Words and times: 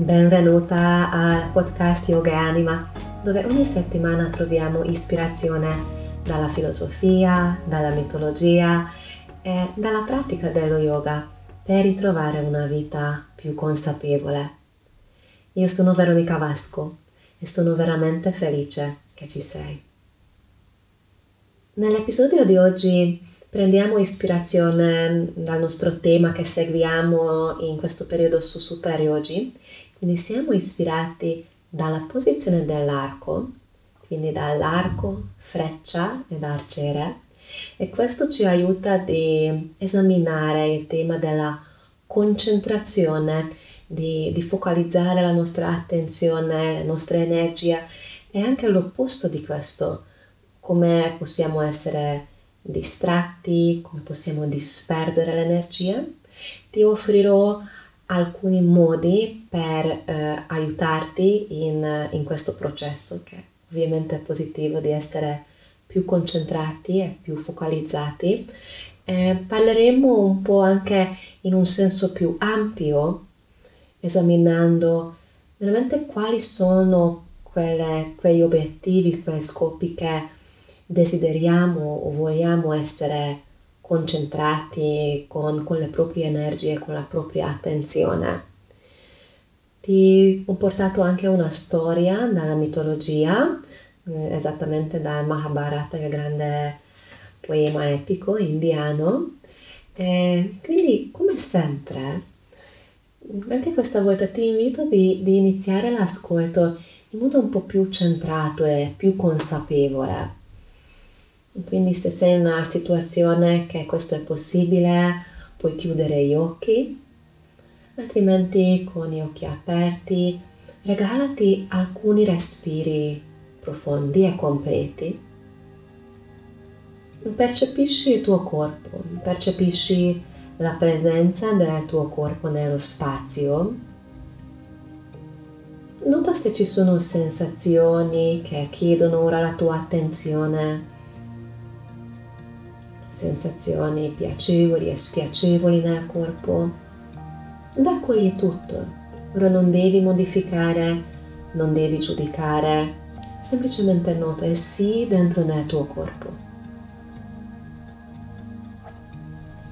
Benvenuta 0.00 1.10
al 1.10 1.50
podcast 1.52 2.08
Yoga 2.08 2.30
e 2.30 2.34
Anima, 2.34 2.90
dove 3.22 3.44
ogni 3.44 3.66
settimana 3.66 4.30
troviamo 4.30 4.82
ispirazione 4.82 5.68
dalla 6.24 6.48
filosofia, 6.48 7.60
dalla 7.66 7.90
mitologia 7.90 8.90
e 9.42 9.68
dalla 9.74 10.04
pratica 10.04 10.48
dello 10.48 10.78
yoga 10.78 11.28
per 11.62 11.82
ritrovare 11.82 12.38
una 12.40 12.64
vita 12.64 13.26
più 13.34 13.54
consapevole. 13.54 14.50
Io 15.52 15.68
sono 15.68 15.92
Veronica 15.92 16.38
Vasco 16.38 16.96
e 17.38 17.46
sono 17.46 17.74
veramente 17.74 18.32
felice 18.32 19.00
che 19.12 19.28
ci 19.28 19.42
sei. 19.42 19.82
Nell'episodio 21.74 22.46
di 22.46 22.56
oggi 22.56 23.22
prendiamo 23.50 23.98
ispirazione 23.98 25.30
dal 25.34 25.60
nostro 25.60 25.98
tema 25.98 26.32
che 26.32 26.44
seguiamo 26.44 27.58
in 27.60 27.76
questo 27.76 28.06
periodo 28.06 28.40
su 28.40 28.58
Super 28.58 28.98
Yogi, 29.00 29.58
quindi 30.00 30.16
siamo 30.16 30.52
ispirati 30.52 31.46
dalla 31.68 32.06
posizione 32.10 32.64
dell'arco, 32.64 33.50
quindi 34.06 34.32
dall'arco, 34.32 35.24
freccia 35.36 36.24
ed 36.26 36.42
arciere, 36.42 37.20
e 37.76 37.90
questo 37.90 38.30
ci 38.30 38.46
aiuta 38.46 38.92
ad 38.92 39.10
esaminare 39.76 40.68
il 40.70 40.86
tema 40.86 41.18
della 41.18 41.62
concentrazione, 42.06 43.50
di, 43.86 44.30
di 44.32 44.40
focalizzare 44.40 45.20
la 45.20 45.32
nostra 45.32 45.68
attenzione, 45.68 46.78
la 46.78 46.84
nostra 46.84 47.18
energia 47.18 47.80
e 48.30 48.40
anche 48.40 48.68
l'opposto 48.68 49.28
di 49.28 49.44
questo, 49.44 50.04
come 50.60 51.14
possiamo 51.18 51.60
essere 51.60 52.26
distratti, 52.62 53.80
come 53.82 54.00
possiamo 54.00 54.46
disperdere 54.46 55.34
l'energia. 55.34 56.02
Ti 56.70 56.82
offrirò 56.84 57.60
alcuni 58.12 58.60
modi 58.60 59.46
per 59.48 60.02
eh, 60.04 60.42
aiutarti 60.48 61.64
in, 61.64 62.08
in, 62.10 62.24
questo 62.24 62.56
processo 62.56 63.22
che 63.24 63.42
ovviamente 63.70 64.16
è 64.16 64.20
positivo 64.20 64.80
di 64.80 64.90
essere 64.90 65.44
più 65.86 66.04
concentrati 66.04 67.00
e 67.00 67.16
più 67.20 67.36
focalizzati. 67.36 68.48
Eh, 69.04 69.44
parleremo 69.46 70.18
un 70.18 70.42
po' 70.42 70.60
anche 70.60 71.16
in 71.42 71.54
un 71.54 71.64
senso 71.64 72.12
più 72.12 72.36
ampio, 72.38 73.26
esaminando 74.00 75.16
veramente 75.56 76.06
quali 76.06 76.40
sono 76.40 77.26
quelle, 77.42 78.14
quegli 78.16 78.42
obiettivi, 78.42 79.22
quei 79.22 79.40
scopi 79.40 79.94
che 79.94 80.28
desideriamo 80.84 81.80
o 81.80 82.10
vogliamo 82.10 82.72
essere 82.72 83.42
concentrati 83.90 85.24
con, 85.26 85.64
con 85.64 85.78
le 85.78 85.86
proprie 85.86 86.26
energie, 86.26 86.78
con 86.78 86.94
la 86.94 87.02
propria 87.02 87.48
attenzione. 87.48 88.44
Ti 89.80 90.44
ho 90.46 90.54
portato 90.54 91.00
anche 91.00 91.26
una 91.26 91.50
storia 91.50 92.18
dalla 92.32 92.54
mitologia, 92.54 93.60
eh, 94.04 94.36
esattamente 94.36 95.00
dal 95.00 95.26
Mahabharata, 95.26 95.96
il 95.96 96.08
grande 96.08 96.78
poema 97.40 97.90
epico 97.90 98.38
indiano. 98.38 99.38
E 99.94 100.58
quindi, 100.62 101.08
come 101.10 101.36
sempre, 101.36 102.22
anche 103.48 103.74
questa 103.74 104.02
volta 104.02 104.28
ti 104.28 104.46
invito 104.46 104.86
di, 104.86 105.20
di 105.24 105.36
iniziare 105.36 105.90
l'ascolto 105.90 106.80
in 107.10 107.18
modo 107.18 107.40
un 107.40 107.48
po' 107.48 107.62
più 107.62 107.88
centrato 107.88 108.64
e 108.64 108.94
più 108.96 109.16
consapevole 109.16 110.38
quindi 111.64 111.94
se 111.94 112.10
sei 112.10 112.34
in 112.34 112.46
una 112.46 112.64
situazione 112.64 113.66
che 113.66 113.84
questo 113.84 114.14
è 114.14 114.20
possibile, 114.20 115.24
puoi 115.56 115.74
chiudere 115.74 116.24
gli 116.24 116.34
occhi, 116.34 117.02
altrimenti 117.96 118.88
con 118.90 119.10
gli 119.10 119.20
occhi 119.20 119.46
aperti 119.46 120.40
regalati 120.82 121.66
alcuni 121.68 122.24
respiri 122.24 123.20
profondi 123.60 124.24
e 124.24 124.36
completi. 124.36 125.20
Percepisci 127.34 128.14
il 128.14 128.20
tuo 128.22 128.42
corpo, 128.42 129.02
percepisci 129.22 130.22
la 130.58 130.76
presenza 130.78 131.52
del 131.52 131.84
tuo 131.84 132.08
corpo 132.08 132.48
nello 132.48 132.78
spazio. 132.78 133.76
Nota 136.04 136.32
se 136.32 136.54
ci 136.54 136.64
sono 136.64 136.98
sensazioni 136.98 138.40
che 138.42 138.68
chiedono 138.70 139.18
ora 139.18 139.40
la 139.40 139.52
tua 139.52 139.74
attenzione 139.74 140.98
sensazioni 143.20 144.08
piacevoli 144.16 144.90
e 144.90 144.96
spiacevoli 144.96 145.82
nel 145.82 146.06
corpo. 146.06 146.70
Accogli 147.84 148.34
tutto. 148.34 148.98
Ora 149.34 149.48
non 149.48 149.70
devi 149.70 150.00
modificare, 150.00 151.02
non 151.52 151.74
devi 151.74 151.98
giudicare, 151.98 152.94
semplicemente 153.42 154.14
nota 154.14 154.46
il 154.46 154.56
sì 154.56 155.06
dentro 155.06 155.44
nel 155.44 155.66
tuo 155.66 155.84
corpo. 155.84 156.48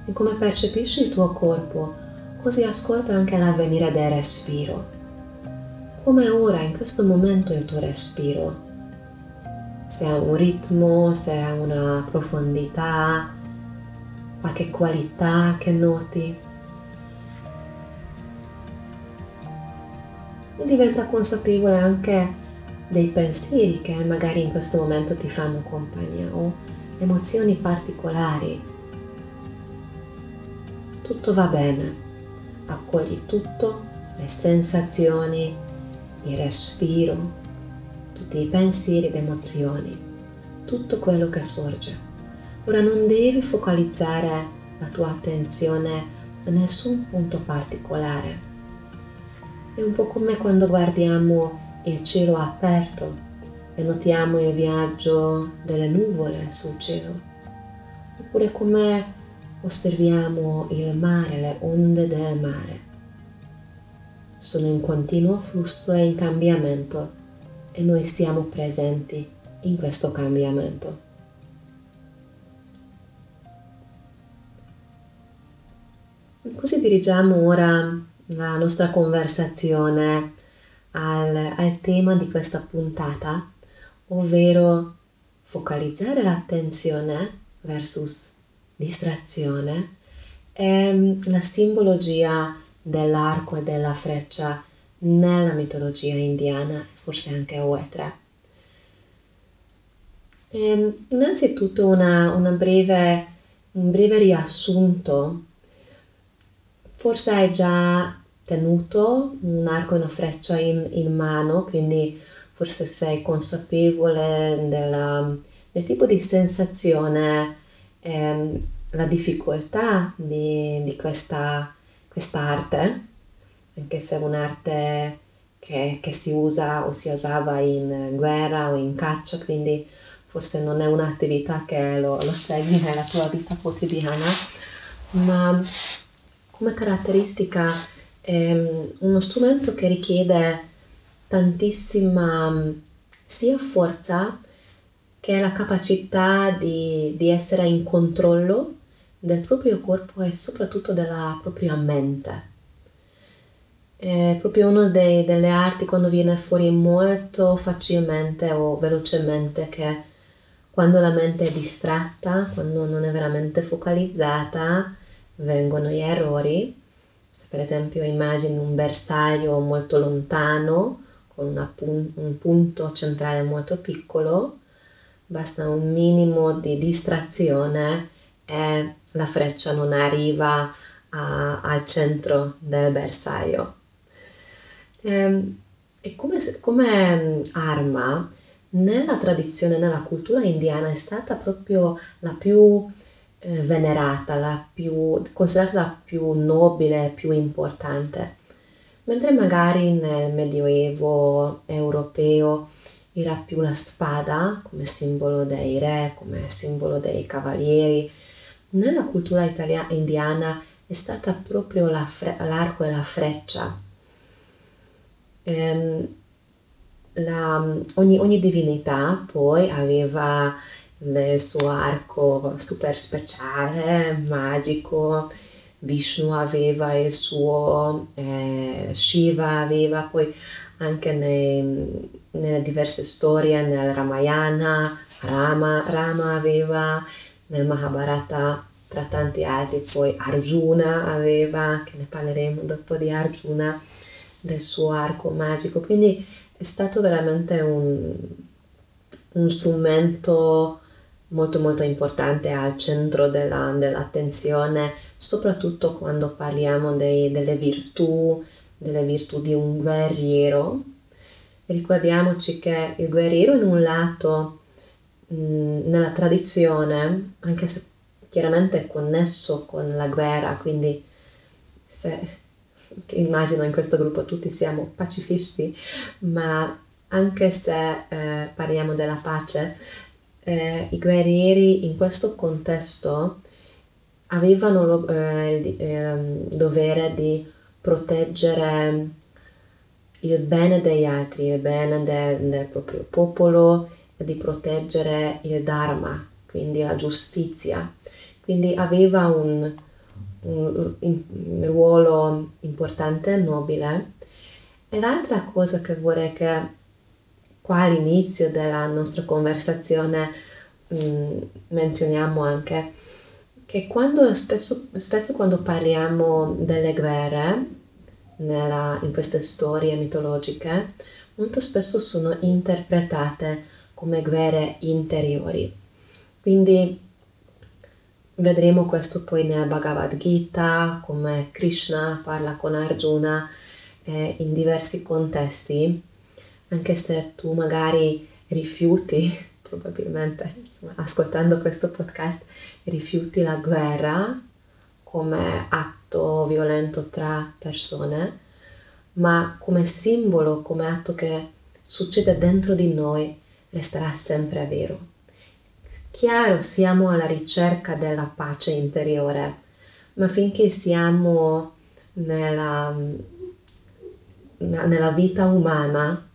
E 0.05 0.13
come 0.13 0.35
percepisci 0.35 1.01
il 1.01 1.09
tuo 1.09 1.33
corpo, 1.33 1.95
così 2.41 2.63
ascolta 2.63 3.13
anche 3.13 3.37
l'avvenire 3.37 3.91
del 3.91 4.11
respiro. 4.11 4.97
Come 6.03 6.29
ora, 6.29 6.61
in 6.61 6.77
questo 6.77 7.03
momento, 7.03 7.53
il 7.53 7.65
tuo 7.65 7.79
respiro? 7.79 8.67
Se 9.87 10.05
ha 10.05 10.15
un 10.15 10.35
ritmo, 10.35 11.13
se 11.15 11.37
ha 11.39 11.53
una 11.53 12.05
profondità, 12.09 13.37
qualche 14.39 14.69
qualità 14.69 15.55
che 15.57 15.71
noti. 15.71 16.37
E 20.57 20.65
diventa 20.65 21.05
consapevole 21.05 21.77
anche 21.77 22.47
dei 22.89 23.07
pensieri 23.07 23.81
che 23.81 23.93
magari 24.03 24.43
in 24.43 24.51
questo 24.51 24.77
momento 24.77 25.15
ti 25.15 25.29
fanno 25.29 25.61
compagnia 25.61 26.27
o 26.33 26.53
emozioni 26.97 27.55
particolari. 27.55 28.61
Tutto 31.01 31.33
va 31.33 31.45
bene, 31.47 31.95
accogli 32.65 33.25
tutto, 33.25 33.83
le 34.17 34.27
sensazioni, 34.27 35.55
il 36.23 36.37
respiro, 36.37 37.31
tutti 38.13 38.41
i 38.41 38.47
pensieri 38.47 39.07
ed 39.07 39.15
emozioni, 39.15 39.97
tutto 40.65 40.99
quello 40.99 41.29
che 41.29 41.41
sorge. 41.41 42.08
Ora 42.65 42.81
non 42.81 43.07
devi 43.07 43.41
focalizzare 43.41 44.47
la 44.79 44.87
tua 44.87 45.09
attenzione 45.09 46.17
a 46.45 46.49
nessun 46.49 47.07
punto 47.09 47.39
particolare. 47.39 48.37
È 49.75 49.81
un 49.81 49.93
po' 49.93 50.07
come 50.07 50.35
quando 50.37 50.67
guardiamo 50.67 51.81
il 51.85 52.03
cielo 52.03 52.35
aperto 52.35 53.27
e 53.75 53.81
notiamo 53.81 54.39
il 54.39 54.53
viaggio 54.53 55.51
delle 55.63 55.87
nuvole 55.87 56.51
sul 56.51 56.77
cielo. 56.77 57.13
Oppure 58.19 58.51
come 58.51 59.13
osserviamo 59.61 60.67
il 60.71 60.97
mare, 60.97 61.39
le 61.39 61.57
onde 61.61 62.07
del 62.07 62.39
mare. 62.39 62.87
Sono 64.37 64.67
in 64.67 64.81
continuo 64.81 65.39
flusso 65.39 65.93
e 65.93 66.05
in 66.05 66.15
cambiamento 66.15 67.11
e 67.71 67.81
noi 67.81 68.05
siamo 68.05 68.41
presenti 68.41 69.27
in 69.61 69.77
questo 69.77 70.11
cambiamento. 70.11 71.07
Così 76.41 76.79
dirigiamo 76.79 77.35
ora 77.45 78.01
la 78.27 78.57
nostra 78.57 78.91
conversazione 78.91 80.35
al, 80.91 81.35
al 81.35 81.81
tema 81.81 82.15
di 82.15 82.31
questa 82.31 82.59
puntata, 82.59 83.51
ovvero 84.07 84.95
focalizzare 85.43 86.23
l'attenzione 86.23 87.39
versus 87.59 88.35
distrazione 88.73 89.97
è 90.53 90.95
la 91.23 91.41
simbologia 91.41 92.55
dell'arco 92.81 93.57
e 93.57 93.63
della 93.63 93.93
freccia 93.93 94.63
nella 94.99 95.51
mitologia 95.51 96.15
indiana, 96.15 96.87
forse 96.93 97.33
anche 97.33 97.59
Oetre. 97.59 98.13
E 100.47 100.99
innanzitutto 101.09 101.85
una, 101.85 102.33
una 102.33 102.51
breve, 102.51 103.27
un 103.73 103.91
breve 103.91 104.19
riassunto 104.19 105.43
Forse 106.99 107.31
hai 107.31 107.53
già 107.53 108.13
tenuto 108.43 109.37
un 109.39 109.65
arco 109.67 109.93
e 109.93 109.99
una 109.99 110.09
freccia 110.09 110.59
in, 110.59 110.85
in 110.91 111.15
mano, 111.15 111.63
quindi 111.63 112.19
forse 112.51 112.85
sei 112.85 113.21
consapevole 113.21 114.65
della, 114.67 115.33
del 115.71 115.85
tipo 115.85 116.05
di 116.05 116.19
sensazione, 116.19 117.55
ehm, 118.01 118.67
la 118.89 119.05
difficoltà 119.05 120.11
di, 120.17 120.83
di 120.83 120.97
questa, 120.97 121.73
arte, 122.33 123.05
anche 123.77 124.01
se 124.01 124.17
è 124.17 124.19
un'arte 124.19 125.19
che, 125.57 125.99
che, 126.01 126.11
si 126.11 126.33
usa 126.33 126.85
o 126.85 126.91
si 126.91 127.07
usava 127.07 127.59
in 127.59 128.09
guerra 128.17 128.71
o 128.71 128.75
in 128.75 128.95
caccia, 128.95 129.37
quindi 129.45 129.87
forse 130.25 130.63
non 130.63 130.81
è 130.81 130.85
un'attività 130.85 131.63
che 131.65 131.97
lo, 132.01 132.17
lo 132.17 132.33
segui 132.33 132.77
nella 132.81 133.03
tua 133.03 133.29
vita 133.29 133.55
quotidiana, 133.55 134.25
ma 135.11 135.63
come 136.59 136.73
caratteristica 136.73 137.71
è 138.19 138.51
uno 138.99 139.19
strumento 139.21 139.73
che 139.73 139.87
richiede 139.87 140.59
tantissima 141.27 142.73
sia 143.25 143.57
forza 143.57 144.41
che 145.21 145.39
la 145.39 145.53
capacità 145.53 146.51
di, 146.51 147.15
di 147.17 147.29
essere 147.29 147.65
in 147.65 147.83
controllo 147.83 148.73
del 149.19 149.39
proprio 149.39 149.79
corpo 149.79 150.21
e 150.21 150.35
soprattutto 150.35 150.91
della 150.91 151.39
propria 151.41 151.75
mente. 151.77 152.47
È 153.95 154.37
proprio 154.41 154.67
una 154.67 154.89
delle 154.89 155.49
arti 155.49 155.85
quando 155.85 156.09
viene 156.09 156.35
fuori 156.35 156.69
molto 156.71 157.55
facilmente 157.55 158.51
o 158.51 158.77
velocemente 158.77 159.69
che 159.69 160.03
quando 160.71 160.99
la 160.99 161.11
mente 161.11 161.45
è 161.45 161.51
distratta, 161.53 162.49
quando 162.53 162.85
non 162.85 163.05
è 163.05 163.11
veramente 163.11 163.61
focalizzata, 163.61 164.97
vengono 165.39 165.89
gli 165.89 165.99
errori. 165.99 166.75
Se 167.31 167.45
per 167.47 167.59
esempio 167.59 168.03
immagini 168.03 168.57
un 168.57 168.75
bersaglio 168.75 169.59
molto 169.59 169.99
lontano, 169.99 171.03
con 171.27 171.71
pun- 171.75 172.11
un 172.15 172.37
punto 172.37 172.91
centrale 172.93 173.43
molto 173.43 173.77
piccolo, 173.77 174.57
basta 175.25 175.69
un 175.69 175.93
minimo 175.93 176.53
di 176.53 176.77
distrazione 176.77 178.09
e 178.45 178.93
la 179.11 179.25
freccia 179.25 179.73
non 179.73 179.93
arriva 179.93 180.73
a, 181.09 181.61
al 181.61 181.85
centro 181.85 182.55
del 182.59 182.91
bersaglio. 182.91 183.75
E, 185.01 185.11
ehm, 185.11 185.57
e 186.01 186.15
come, 186.15 186.39
come 186.59 187.41
arma, 187.53 188.31
nella 188.71 189.17
tradizione, 189.17 189.77
nella 189.77 190.01
cultura 190.01 190.41
indiana 190.43 190.89
è 190.89 190.95
stata 190.95 191.35
proprio 191.35 191.99
la 192.19 192.35
più 192.37 192.87
eh, 193.39 193.61
venerata, 193.61 194.35
la 194.35 194.65
più, 194.73 195.21
considerata 195.33 195.75
la 195.75 195.97
più 196.03 196.31
nobile, 196.33 197.11
più 197.15 197.31
importante. 197.31 198.37
Mentre 199.05 199.31
magari 199.31 199.91
nel 199.91 200.33
Medioevo 200.33 201.61
europeo 201.65 202.69
era 203.13 203.41
più 203.43 203.61
la 203.61 203.73
spada 203.73 204.61
come 204.63 204.85
simbolo 204.85 205.43
dei 205.45 205.79
re, 205.79 206.13
come 206.15 206.49
simbolo 206.49 206.99
dei 206.99 207.25
cavalieri, 207.25 208.09
nella 208.71 209.03
cultura 209.03 209.45
italia- 209.45 209.87
indiana 209.89 210.61
è 210.85 210.93
stata 210.93 211.33
proprio 211.33 211.87
la 211.89 212.05
fre- 212.05 212.37
l'arco 212.39 212.83
e 212.83 212.91
la 212.91 213.03
freccia. 213.03 213.81
Ehm, 215.43 216.07
la, 217.13 217.77
ogni, 217.95 218.19
ogni 218.19 218.39
divinità 218.39 219.25
poi 219.31 219.69
aveva 219.69 220.55
il 221.01 221.39
suo 221.39 221.69
arco 221.69 222.55
super 222.57 222.97
speciale, 222.97 224.17
magico, 224.27 225.31
Vishnu 225.79 226.31
aveva 226.31 226.93
il 226.93 227.13
suo, 227.13 228.07
eh, 228.15 228.89
Shiva 228.91 229.59
aveva 229.59 230.01
poi 230.11 230.33
anche 230.77 231.13
nei, 231.13 232.09
nelle 232.31 232.61
diverse 232.61 233.03
storie, 233.05 233.61
nel 233.61 233.93
Ramayana, 233.93 234.97
Rama, 235.21 235.83
Rama 235.87 236.35
aveva, 236.35 237.03
nel 237.47 237.65
Mahabharata 237.65 238.65
tra 238.87 239.03
tanti 239.03 239.43
altri, 239.43 239.85
poi 239.91 240.15
Arjuna 240.17 241.13
aveva, 241.13 241.83
che 241.85 241.93
ne 241.97 242.05
parleremo 242.09 242.61
dopo 242.63 242.95
di 242.95 243.09
Arjuna, 243.09 243.81
del 244.41 244.61
suo 244.61 244.91
arco 244.91 245.29
magico, 245.29 245.79
quindi 245.81 246.25
è 246.55 246.63
stato 246.63 247.01
veramente 247.01 247.59
un, 247.59 248.15
un 249.33 249.49
strumento 249.49 250.79
molto 251.29 251.59
molto 251.59 251.83
importante 251.83 252.51
al 252.51 252.77
centro 252.77 253.29
della, 253.29 253.71
dell'attenzione, 253.71 254.93
soprattutto 255.15 255.93
quando 255.93 256.33
parliamo 256.35 256.93
dei, 256.95 257.31
delle 257.31 257.55
virtù, 257.55 258.43
delle 258.77 259.03
virtù 259.03 259.41
di 259.41 259.53
un 259.53 259.77
guerriero. 259.77 260.83
Ricordiamoci 261.65 262.59
che 262.59 262.95
il 262.97 263.09
guerriero 263.09 263.53
in 263.53 263.63
un 263.63 263.81
lato 263.81 264.59
mh, 265.27 265.35
nella 265.89 266.11
tradizione, 266.11 267.33
anche 267.41 267.67
se 267.67 267.83
chiaramente 268.29 268.81
è 268.81 268.87
connesso 268.87 269.65
con 269.65 269.87
la 269.87 270.07
guerra, 270.07 270.55
quindi 270.55 271.03
se, 271.87 272.37
immagino 273.09 273.63
in 273.63 273.71
questo 273.71 273.97
gruppo 273.97 274.25
tutti 274.25 274.51
siamo 274.51 274.91
pacifisti, 274.95 275.75
ma 276.19 276.79
anche 277.09 277.51
se 277.51 278.05
eh, 278.07 278.49
parliamo 278.53 278.93
della 278.93 279.19
pace, 279.21 279.77
eh, 280.49 280.87
i 280.89 280.97
guerrieri 280.97 281.85
in 281.85 281.95
questo 281.95 282.33
contesto 282.33 283.41
avevano 284.27 285.07
eh, 285.07 285.55
il 285.57 285.75
ehm, 285.77 286.49
dovere 286.49 287.13
di 287.13 287.45
proteggere 287.79 289.09
il 290.21 290.39
bene 290.39 290.81
degli 290.81 291.05
altri, 291.05 291.49
il 291.49 291.59
bene 291.59 292.03
del, 292.03 292.49
del 292.49 292.65
proprio 292.65 293.05
popolo, 293.07 293.89
di 294.17 294.33
proteggere 294.35 295.39
il 295.43 295.61
Dharma, 295.61 296.27
quindi 296.47 296.81
la 296.81 296.95
giustizia. 296.95 297.93
Quindi 298.41 298.73
aveva 298.75 299.27
un, 299.27 299.71
un, 300.41 300.93
un 300.99 301.61
ruolo 301.65 302.49
importante 302.61 303.37
nobile. 303.37 304.13
E 304.89 304.99
l'altra 304.99 305.43
cosa 305.43 305.79
che 305.81 305.95
vorrei 305.95 306.33
che 306.33 306.77
qua 307.69 307.81
all'inizio 307.81 308.49
della 308.49 308.87
nostra 308.87 309.21
conversazione 309.25 310.31
mh, 310.87 310.97
mm, 310.97 311.37
menzioniamo 311.67 312.41
anche 312.41 312.93
che 313.67 313.85
quando 313.85 314.33
spesso, 314.33 314.87
spesso 314.95 315.33
quando 315.33 315.61
parliamo 315.61 316.55
delle 316.61 316.95
guerre 316.95 317.65
nella, 318.37 318.99
in 319.03 319.13
queste 319.13 319.39
storie 319.41 319.95
mitologiche, 319.97 320.95
molto 321.35 321.59
spesso 321.59 321.99
sono 321.99 322.35
interpretate 322.39 323.65
come 323.93 324.23
guerre 324.23 324.77
interiori. 324.79 325.71
Quindi 326.41 326.99
vedremo 328.33 328.85
questo 328.85 329.23
poi 329.23 329.43
nella 329.45 329.65
Bhagavad 329.65 330.17
Gita, 330.17 330.99
come 331.05 331.49
Krishna 331.51 332.19
parla 332.23 332.55
con 332.55 332.73
Arjuna 332.73 333.47
eh, 334.05 334.37
in 334.39 334.55
diversi 334.55 335.03
contesti 335.03 336.07
anche 336.69 336.95
se 336.95 337.33
tu 337.35 337.53
magari 337.53 338.27
rifiuti, 338.47 339.37
probabilmente 339.61 340.55
insomma, 340.63 340.93
ascoltando 340.95 341.59
questo 341.59 341.89
podcast, 341.89 342.43
rifiuti 342.83 343.41
la 343.41 343.55
guerra 343.55 344.41
come 345.03 345.65
atto 345.69 346.45
violento 346.47 347.09
tra 347.09 347.51
persone, 347.57 348.39
ma 349.13 349.57
come 349.59 349.85
simbolo, 349.85 350.61
come 350.61 350.87
atto 350.87 351.15
che 351.15 351.47
succede 351.83 352.37
dentro 352.37 352.75
di 352.75 352.93
noi, 352.93 353.37
resterà 353.71 354.13
sempre 354.13 354.65
vero. 354.65 355.07
Chiaro, 356.11 356.61
siamo 356.61 357.09
alla 357.09 357.25
ricerca 357.25 357.95
della 357.95 358.31
pace 358.33 358.71
interiore, 358.71 359.55
ma 360.13 360.27
finché 360.27 360.69
siamo 360.69 361.73
nella, 362.13 362.95
nella 364.57 365.11
vita 365.11 365.45
umana, 365.45 366.28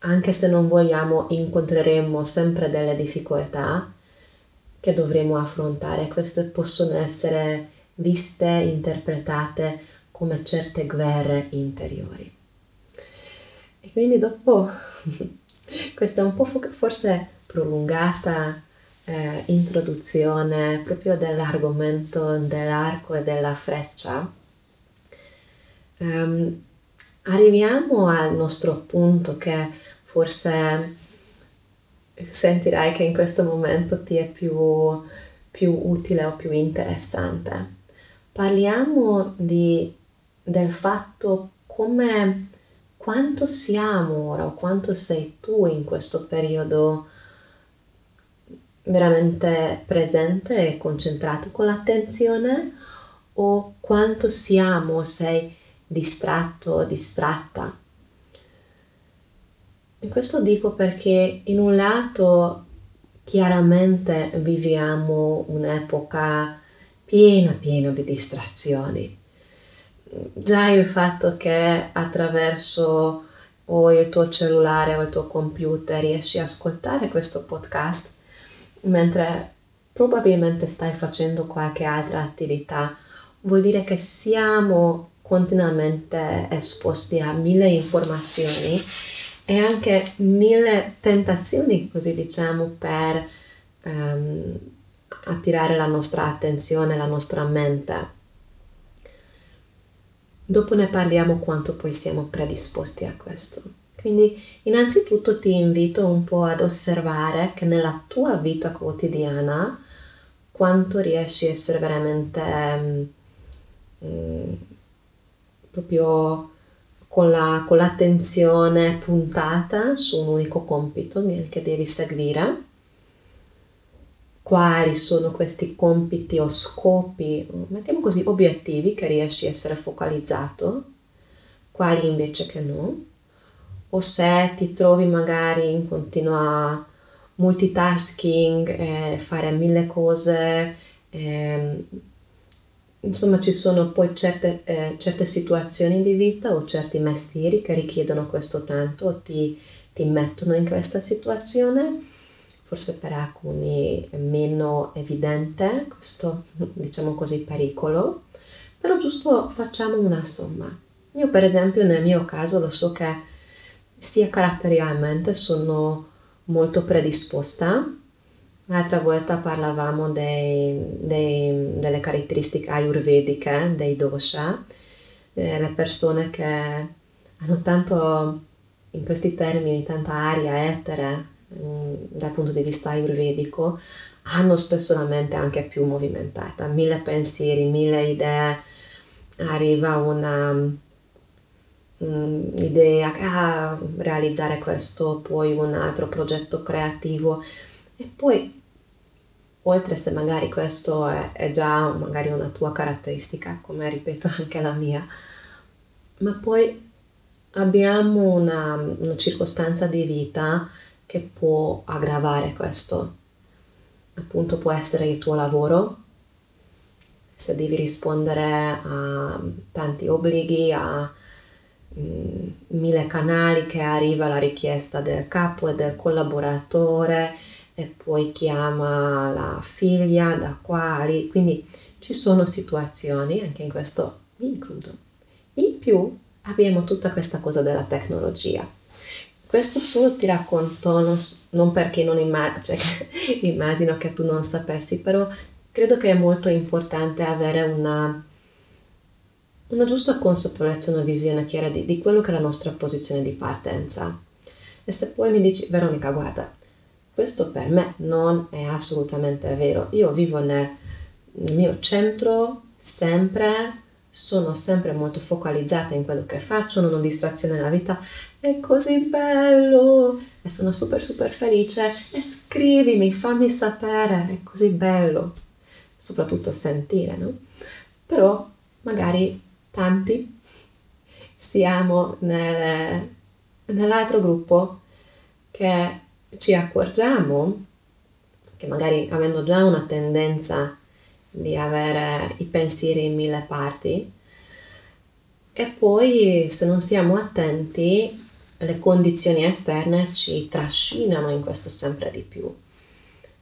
anche 0.00 0.32
se 0.32 0.48
non 0.48 0.68
vogliamo, 0.68 1.26
incontreremo 1.30 2.24
sempre 2.24 2.70
delle 2.70 2.96
difficoltà 2.96 3.92
che 4.80 4.92
dovremo 4.94 5.36
affrontare. 5.36 6.08
Queste 6.08 6.44
possono 6.44 6.96
essere 6.96 7.68
viste, 7.94 8.46
interpretate 8.46 9.84
come 10.10 10.42
certe 10.44 10.86
guerre 10.86 11.48
interiori. 11.50 12.32
E 13.80 13.90
quindi 13.92 14.18
dopo 14.18 14.70
questa 15.94 16.24
un 16.24 16.34
po' 16.34 16.44
forse 16.44 17.28
prolungata 17.46 18.62
eh, 19.04 19.42
introduzione 19.46 20.80
proprio 20.84 21.16
dell'argomento 21.16 22.38
dell'arco 22.38 23.14
e 23.14 23.22
della 23.22 23.54
freccia, 23.54 24.30
um, 25.98 26.62
arriviamo 27.22 28.06
al 28.06 28.34
nostro 28.34 28.76
punto 28.76 29.36
che 29.36 29.79
forse 30.10 30.96
sentirai 32.30 32.92
che 32.92 33.04
in 33.04 33.14
questo 33.14 33.44
momento 33.44 34.02
ti 34.02 34.16
è 34.16 34.26
più, 34.26 35.02
più 35.50 35.80
utile 35.84 36.24
o 36.24 36.34
più 36.34 36.50
interessante. 36.50 37.78
Parliamo 38.32 39.34
di, 39.36 39.94
del 40.42 40.72
fatto 40.72 41.50
come 41.66 42.48
quanto 42.96 43.46
siamo 43.46 44.30
ora 44.30 44.46
o 44.46 44.54
quanto 44.54 44.94
sei 44.94 45.38
tu 45.40 45.66
in 45.66 45.84
questo 45.84 46.26
periodo 46.26 47.06
veramente 48.82 49.84
presente 49.86 50.66
e 50.66 50.76
concentrato 50.76 51.50
con 51.52 51.66
l'attenzione 51.66 52.74
o 53.34 53.74
quanto 53.78 54.28
siamo, 54.28 55.04
sei 55.04 55.54
distratto 55.86 56.72
o 56.72 56.84
distratta 56.84 57.79
e 60.02 60.08
questo 60.08 60.40
dico 60.40 60.72
perché 60.72 61.42
in 61.44 61.58
un 61.58 61.76
lato 61.76 62.64
chiaramente 63.22 64.30
viviamo 64.36 65.44
un'epoca 65.48 66.58
piena, 67.04 67.52
piena 67.52 67.90
di 67.90 68.02
distrazioni. 68.02 69.18
già 70.32 70.68
il 70.68 70.86
fatto 70.86 71.36
che 71.36 71.90
attraverso 71.92 73.26
o 73.66 73.92
il 73.92 74.08
tuo 74.08 74.30
cellulare 74.30 74.96
o 74.96 75.02
il 75.02 75.10
tuo 75.10 75.26
computer 75.26 76.00
riesci 76.00 76.38
a 76.38 76.44
ascoltare 76.44 77.08
questo 77.08 77.44
podcast 77.44 78.14
mentre 78.82 79.52
probabilmente 79.92 80.66
stai 80.66 80.94
facendo 80.94 81.46
qualche 81.46 81.84
altra 81.84 82.22
attività, 82.22 82.96
vuol 83.42 83.60
dire 83.60 83.84
che 83.84 83.98
siamo 83.98 85.10
continuamente 85.20 86.48
esposti 86.50 87.20
a 87.20 87.32
mille 87.32 87.68
informazioni 87.68 88.82
e 89.50 89.58
anche 89.58 90.12
mille 90.18 90.94
tentazioni, 91.00 91.90
così 91.90 92.14
diciamo, 92.14 92.76
per 92.78 93.28
um, 93.82 94.56
attirare 95.24 95.76
la 95.76 95.86
nostra 95.86 96.26
attenzione, 96.26 96.96
la 96.96 97.06
nostra 97.06 97.42
mente. 97.42 98.08
Dopo 100.44 100.76
ne 100.76 100.86
parliamo 100.86 101.40
quanto 101.40 101.74
poi 101.74 101.92
siamo 101.94 102.26
predisposti 102.26 103.04
a 103.06 103.14
questo. 103.16 103.60
Quindi 103.96 104.40
innanzitutto 104.62 105.40
ti 105.40 105.52
invito 105.52 106.06
un 106.06 106.22
po' 106.22 106.44
ad 106.44 106.60
osservare 106.60 107.50
che 107.52 107.64
nella 107.64 108.04
tua 108.06 108.36
vita 108.36 108.70
quotidiana 108.70 109.82
quanto 110.52 111.00
riesci 111.00 111.48
a 111.48 111.50
essere 111.50 111.80
veramente 111.80 113.08
mm, 114.04 114.52
proprio 115.72 116.49
con, 117.12 117.28
la, 117.28 117.64
con 117.66 117.76
l'attenzione 117.76 118.98
puntata 119.04 119.96
su 119.96 120.20
un 120.20 120.28
unico 120.28 120.62
compito 120.64 121.26
che 121.48 121.60
devi 121.60 121.84
seguire. 121.84 122.62
Quali 124.40 124.94
sono 124.94 125.32
questi 125.32 125.74
compiti 125.74 126.38
o 126.38 126.48
scopi, 126.48 127.48
mettiamo 127.66 127.98
così, 127.98 128.22
obiettivi 128.24 128.94
che 128.94 129.08
riesci 129.08 129.46
a 129.46 129.50
essere 129.50 129.74
focalizzato, 129.74 130.84
quali 131.72 132.06
invece 132.08 132.46
che 132.46 132.60
no, 132.60 133.04
o 133.88 134.00
se 134.00 134.54
ti 134.56 134.72
trovi 134.72 135.04
magari 135.04 135.72
in 135.72 135.88
continua 135.88 136.86
multitasking, 137.34 138.68
eh, 138.68 139.18
fare 139.18 139.50
mille 139.50 139.88
cose, 139.88 140.76
eh, 141.10 141.84
insomma 143.00 143.40
ci 143.40 143.52
sono 143.52 143.90
poi 143.92 144.14
certe, 144.14 144.62
eh, 144.64 144.96
certe, 144.98 145.26
situazioni 145.26 146.02
di 146.02 146.14
vita 146.14 146.54
o 146.54 146.64
certi 146.64 146.98
mestieri 146.98 147.62
che 147.62 147.74
richiedono 147.74 148.26
questo 148.28 148.64
tanto 148.64 149.06
o 149.06 149.20
ti, 149.20 149.58
ti 149.92 150.04
mettono 150.04 150.54
in 150.54 150.68
questa 150.68 151.00
situazione 151.00 152.08
forse 152.70 152.98
per 153.00 153.12
alcuni 153.12 154.06
è 154.10 154.16
meno 154.16 154.94
evidente 154.94 155.86
questo, 155.88 156.44
diciamo 156.52 157.16
così, 157.16 157.42
pericolo, 157.42 158.26
però 158.78 158.96
giusto 158.96 159.50
facciamo 159.50 159.98
una 159.98 160.24
somma. 160.24 160.78
Io 161.14 161.28
per 161.30 161.42
esempio 161.42 161.82
nel 161.82 162.04
mio 162.04 162.24
caso 162.24 162.60
lo 162.60 162.70
so 162.70 162.92
che 162.92 163.12
sia 163.98 164.28
caratterialmente 164.28 165.34
sono 165.34 166.10
molto 166.44 166.84
predisposta. 166.84 167.92
L'altra 168.70 169.00
volta 169.00 169.36
parlavamo 169.36 170.10
dei, 170.10 170.80
dei, 171.00 171.78
delle 171.80 172.00
caratteristiche 172.00 172.70
ayurvediche, 172.70 173.74
dei 173.76 173.96
dosha, 173.96 174.64
eh, 175.34 175.58
le 175.58 175.72
persone 175.74 176.30
che 176.30 176.44
hanno 176.44 177.62
tanto, 177.62 178.42
in 178.92 179.04
questi 179.04 179.34
termini, 179.34 179.82
tanta 179.82 180.12
aria 180.12 180.70
etere, 180.70 181.38
Mm, 181.52 181.94
dal 182.10 182.30
punto 182.30 182.52
di 182.52 182.62
vista 182.62 182.90
ayurvedico 182.90 183.80
hanno 184.22 184.56
spesso 184.56 184.94
la 184.94 185.02
mente 185.02 185.34
anche 185.34 185.64
più 185.64 185.84
movimentata, 185.84 186.66
mille 186.68 186.98
pensieri, 186.98 187.64
mille 187.64 188.02
idee, 188.10 188.56
arriva 189.38 189.96
una 189.96 190.50
um, 191.98 192.52
idea, 192.56 193.12
ah, 193.20 193.78
realizzare 193.96 194.58
questo, 194.58 195.20
poi 195.22 195.52
un 195.56 195.74
altro 195.74 196.06
progetto 196.08 196.62
creativo 196.62 197.42
e 197.96 198.08
poi 198.14 198.59
oltre 199.62 199.96
se 199.96 200.10
magari 200.10 200.48
questo 200.48 201.06
è, 201.06 201.32
è 201.32 201.50
già 201.50 201.88
magari 201.92 202.28
una 202.28 202.48
tua 202.48 202.72
caratteristica, 202.72 203.58
come 203.60 203.88
ripeto 203.88 204.28
anche 204.38 204.60
la 204.60 204.72
mia, 204.72 205.06
ma 206.18 206.32
poi 206.40 206.88
abbiamo 207.52 208.34
una, 208.34 208.74
una 208.74 209.16
circostanza 209.16 209.86
di 209.86 210.04
vita 210.04 210.68
che 211.06 211.30
può 211.32 211.82
aggravare 211.84 212.52
questo. 212.52 213.16
Appunto 214.14 214.58
può 214.58 214.70
essere 214.70 215.06
il 215.06 215.18
tuo 215.18 215.34
lavoro, 215.34 215.98
se 217.34 217.54
devi 217.56 217.74
rispondere 217.74 218.42
a 218.42 219.40
tanti 219.72 220.06
obblighi, 220.08 220.72
a 220.72 221.10
mm, 221.98 222.48
mille 222.68 223.06
canali 223.06 223.66
che 223.66 223.80
arriva 223.80 224.28
la 224.28 224.38
richiesta 224.38 225.00
del 225.00 225.26
capo 225.26 225.68
e 225.68 225.74
del 225.74 225.96
collaboratore 225.96 227.34
e 227.80 227.94
poi 228.02 228.32
chiama 228.32 229.32
la 229.32 229.60
figlia 229.62 230.34
da 230.34 230.56
quali, 230.60 231.28
quindi 231.28 231.66
ci 231.98 232.12
sono 232.12 232.46
situazioni, 232.46 233.40
anche 233.40 233.62
in 233.62 233.70
questo 233.70 234.18
mi 234.36 234.48
includo. 234.48 234.96
In 235.54 235.78
più 235.78 236.18
abbiamo 236.42 236.84
tutta 236.84 237.10
questa 237.12 237.40
cosa 237.40 237.62
della 237.62 237.84
tecnologia 237.84 238.66
questo 239.50 239.80
solo 239.80 240.14
ti 240.14 240.26
racconto, 240.26 241.18
non, 241.50 241.72
perché 241.72 242.04
non 242.04 242.20
immag- 242.20 242.62
cioè, 242.62 242.78
immagino 243.42 243.96
che 243.98 244.12
tu 244.12 244.24
non 244.24 244.44
sapessi, 244.44 245.00
però 245.00 245.28
credo 245.72 245.96
che 245.96 246.10
è 246.10 246.14
molto 246.14 246.48
importante 246.48 247.24
avere 247.24 247.62
una, 247.62 248.24
una 249.66 249.84
giusta 249.86 250.18
consapevolezza, 250.18 250.92
una 250.92 251.02
visione 251.02 251.46
chiara 251.46 251.68
di, 251.68 251.84
di 251.84 251.98
quello 251.98 252.20
che 252.20 252.30
è 252.30 252.34
la 252.34 252.38
nostra 252.38 252.70
posizione 252.70 253.22
di 253.22 253.32
partenza. 253.32 254.16
E 254.84 254.92
se 254.92 255.08
poi 255.08 255.32
mi 255.32 255.40
dici, 255.40 255.66
Veronica, 255.68 256.12
guarda, 256.12 256.54
questo 257.14 257.50
per 257.50 257.68
me 257.68 257.94
non 257.98 258.48
è 258.50 258.62
assolutamente 258.64 259.54
vero. 259.54 259.88
Io 259.90 260.12
vivo 260.12 260.38
nel, 260.38 260.68
nel 261.32 261.54
mio 261.54 261.78
centro 261.80 262.62
sempre 262.78 263.82
sono 264.10 264.54
sempre 264.54 264.92
molto 264.92 265.20
focalizzata 265.20 265.94
in 265.94 266.04
quello 266.04 266.26
che 266.26 266.40
faccio, 266.40 266.80
non 266.80 266.94
ho 266.94 267.00
distrazione 267.00 267.54
nella 267.54 267.70
vita, 267.70 268.00
è 268.40 268.58
così 268.58 269.06
bello 269.06 270.20
e 270.42 270.50
sono 270.50 270.72
super 270.72 271.04
super 271.04 271.30
felice 271.30 271.86
e 271.86 272.20
scrivimi, 272.20 273.12
fammi 273.12 273.48
sapere, 273.48 274.26
è 274.28 274.42
così 274.42 274.70
bello, 274.70 275.34
soprattutto 275.96 276.50
sentire, 276.50 277.16
no? 277.16 277.32
Però 278.06 278.48
magari 278.82 279.40
tanti 279.70 280.38
siamo 281.36 282.16
nel, 282.20 283.08
nell'altro 283.66 284.20
gruppo 284.20 284.80
che 285.50 286.00
ci 286.38 286.54
accorgiamo 286.54 287.64
che 288.56 288.66
magari 288.66 289.08
avendo 289.10 289.42
già 289.42 289.64
una 289.64 289.84
tendenza 289.86 290.76
di 291.30 291.56
avere 291.56 292.34
i 292.38 292.44
pensieri 292.44 293.06
in 293.06 293.14
mille 293.14 293.44
parti 293.46 294.12
e 295.52 295.66
poi 295.66 296.48
se 296.50 296.66
non 296.66 296.80
siamo 296.80 297.16
attenti 297.16 298.28
le 298.58 298.78
condizioni 298.78 299.44
esterne 299.44 300.12
ci 300.12 300.48
trascinano 300.48 301.30
in 301.30 301.40
questo 301.40 301.68
sempre 301.68 302.10
di 302.10 302.20
più 302.20 302.54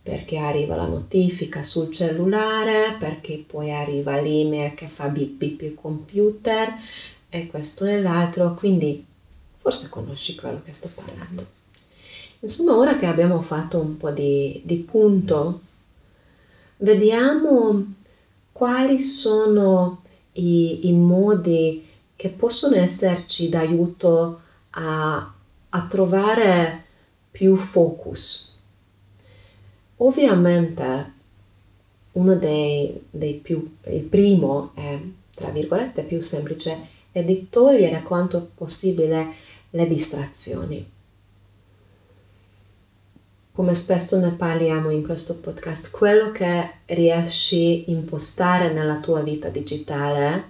perché 0.08 0.38
arriva 0.38 0.74
la 0.74 0.86
notifica 0.86 1.62
sul 1.62 1.92
cellulare, 1.92 2.96
perché 2.98 3.44
poi 3.46 3.72
arriva 3.72 4.18
l'email 4.18 4.72
che 4.72 4.88
fa 4.88 5.08
bip 5.08 5.36
bip 5.36 5.60
il 5.60 5.74
computer 5.74 6.72
e 7.28 7.46
questo 7.46 7.84
e 7.84 8.00
l'altro, 8.00 8.54
quindi 8.54 9.04
forse 9.58 9.90
conosci 9.90 10.34
quello 10.34 10.62
che 10.64 10.72
sto 10.72 10.90
parlando. 10.94 11.57
Insomma, 12.40 12.76
ora 12.76 12.98
che 12.98 13.06
abbiamo 13.06 13.40
fatto 13.42 13.80
un 13.80 13.96
po' 13.96 14.10
di, 14.10 14.62
di 14.64 14.76
punto 14.76 15.60
vediamo 16.78 17.94
quali 18.52 19.00
sono 19.00 20.02
i, 20.32 20.88
i 20.88 20.92
modi 20.92 21.84
che 22.14 22.28
possono 22.28 22.76
esserci 22.76 23.48
d'aiuto 23.48 24.40
a, 24.70 25.34
a 25.68 25.86
trovare 25.88 26.84
più 27.30 27.56
focus. 27.56 28.56
Ovviamente 29.96 31.12
uno 32.12 32.36
dei, 32.36 33.02
dei 33.10 33.34
più, 33.34 33.78
il 33.88 34.02
primo 34.02 34.70
è, 34.74 34.96
tra 35.34 35.50
virgolette, 35.50 36.02
più 36.02 36.20
semplice, 36.20 36.86
è 37.10 37.24
di 37.24 37.48
togliere 37.50 38.02
quanto 38.02 38.50
possibile 38.54 39.34
le 39.70 39.88
distrazioni 39.88 40.96
come 43.58 43.74
spesso 43.74 44.20
ne 44.20 44.30
parliamo 44.30 44.90
in 44.90 45.02
questo 45.02 45.40
podcast, 45.40 45.90
quello 45.90 46.30
che 46.30 46.74
riesci 46.86 47.84
a 47.88 47.90
impostare 47.90 48.72
nella 48.72 48.98
tua 48.98 49.20
vita 49.22 49.48
digitale 49.48 50.44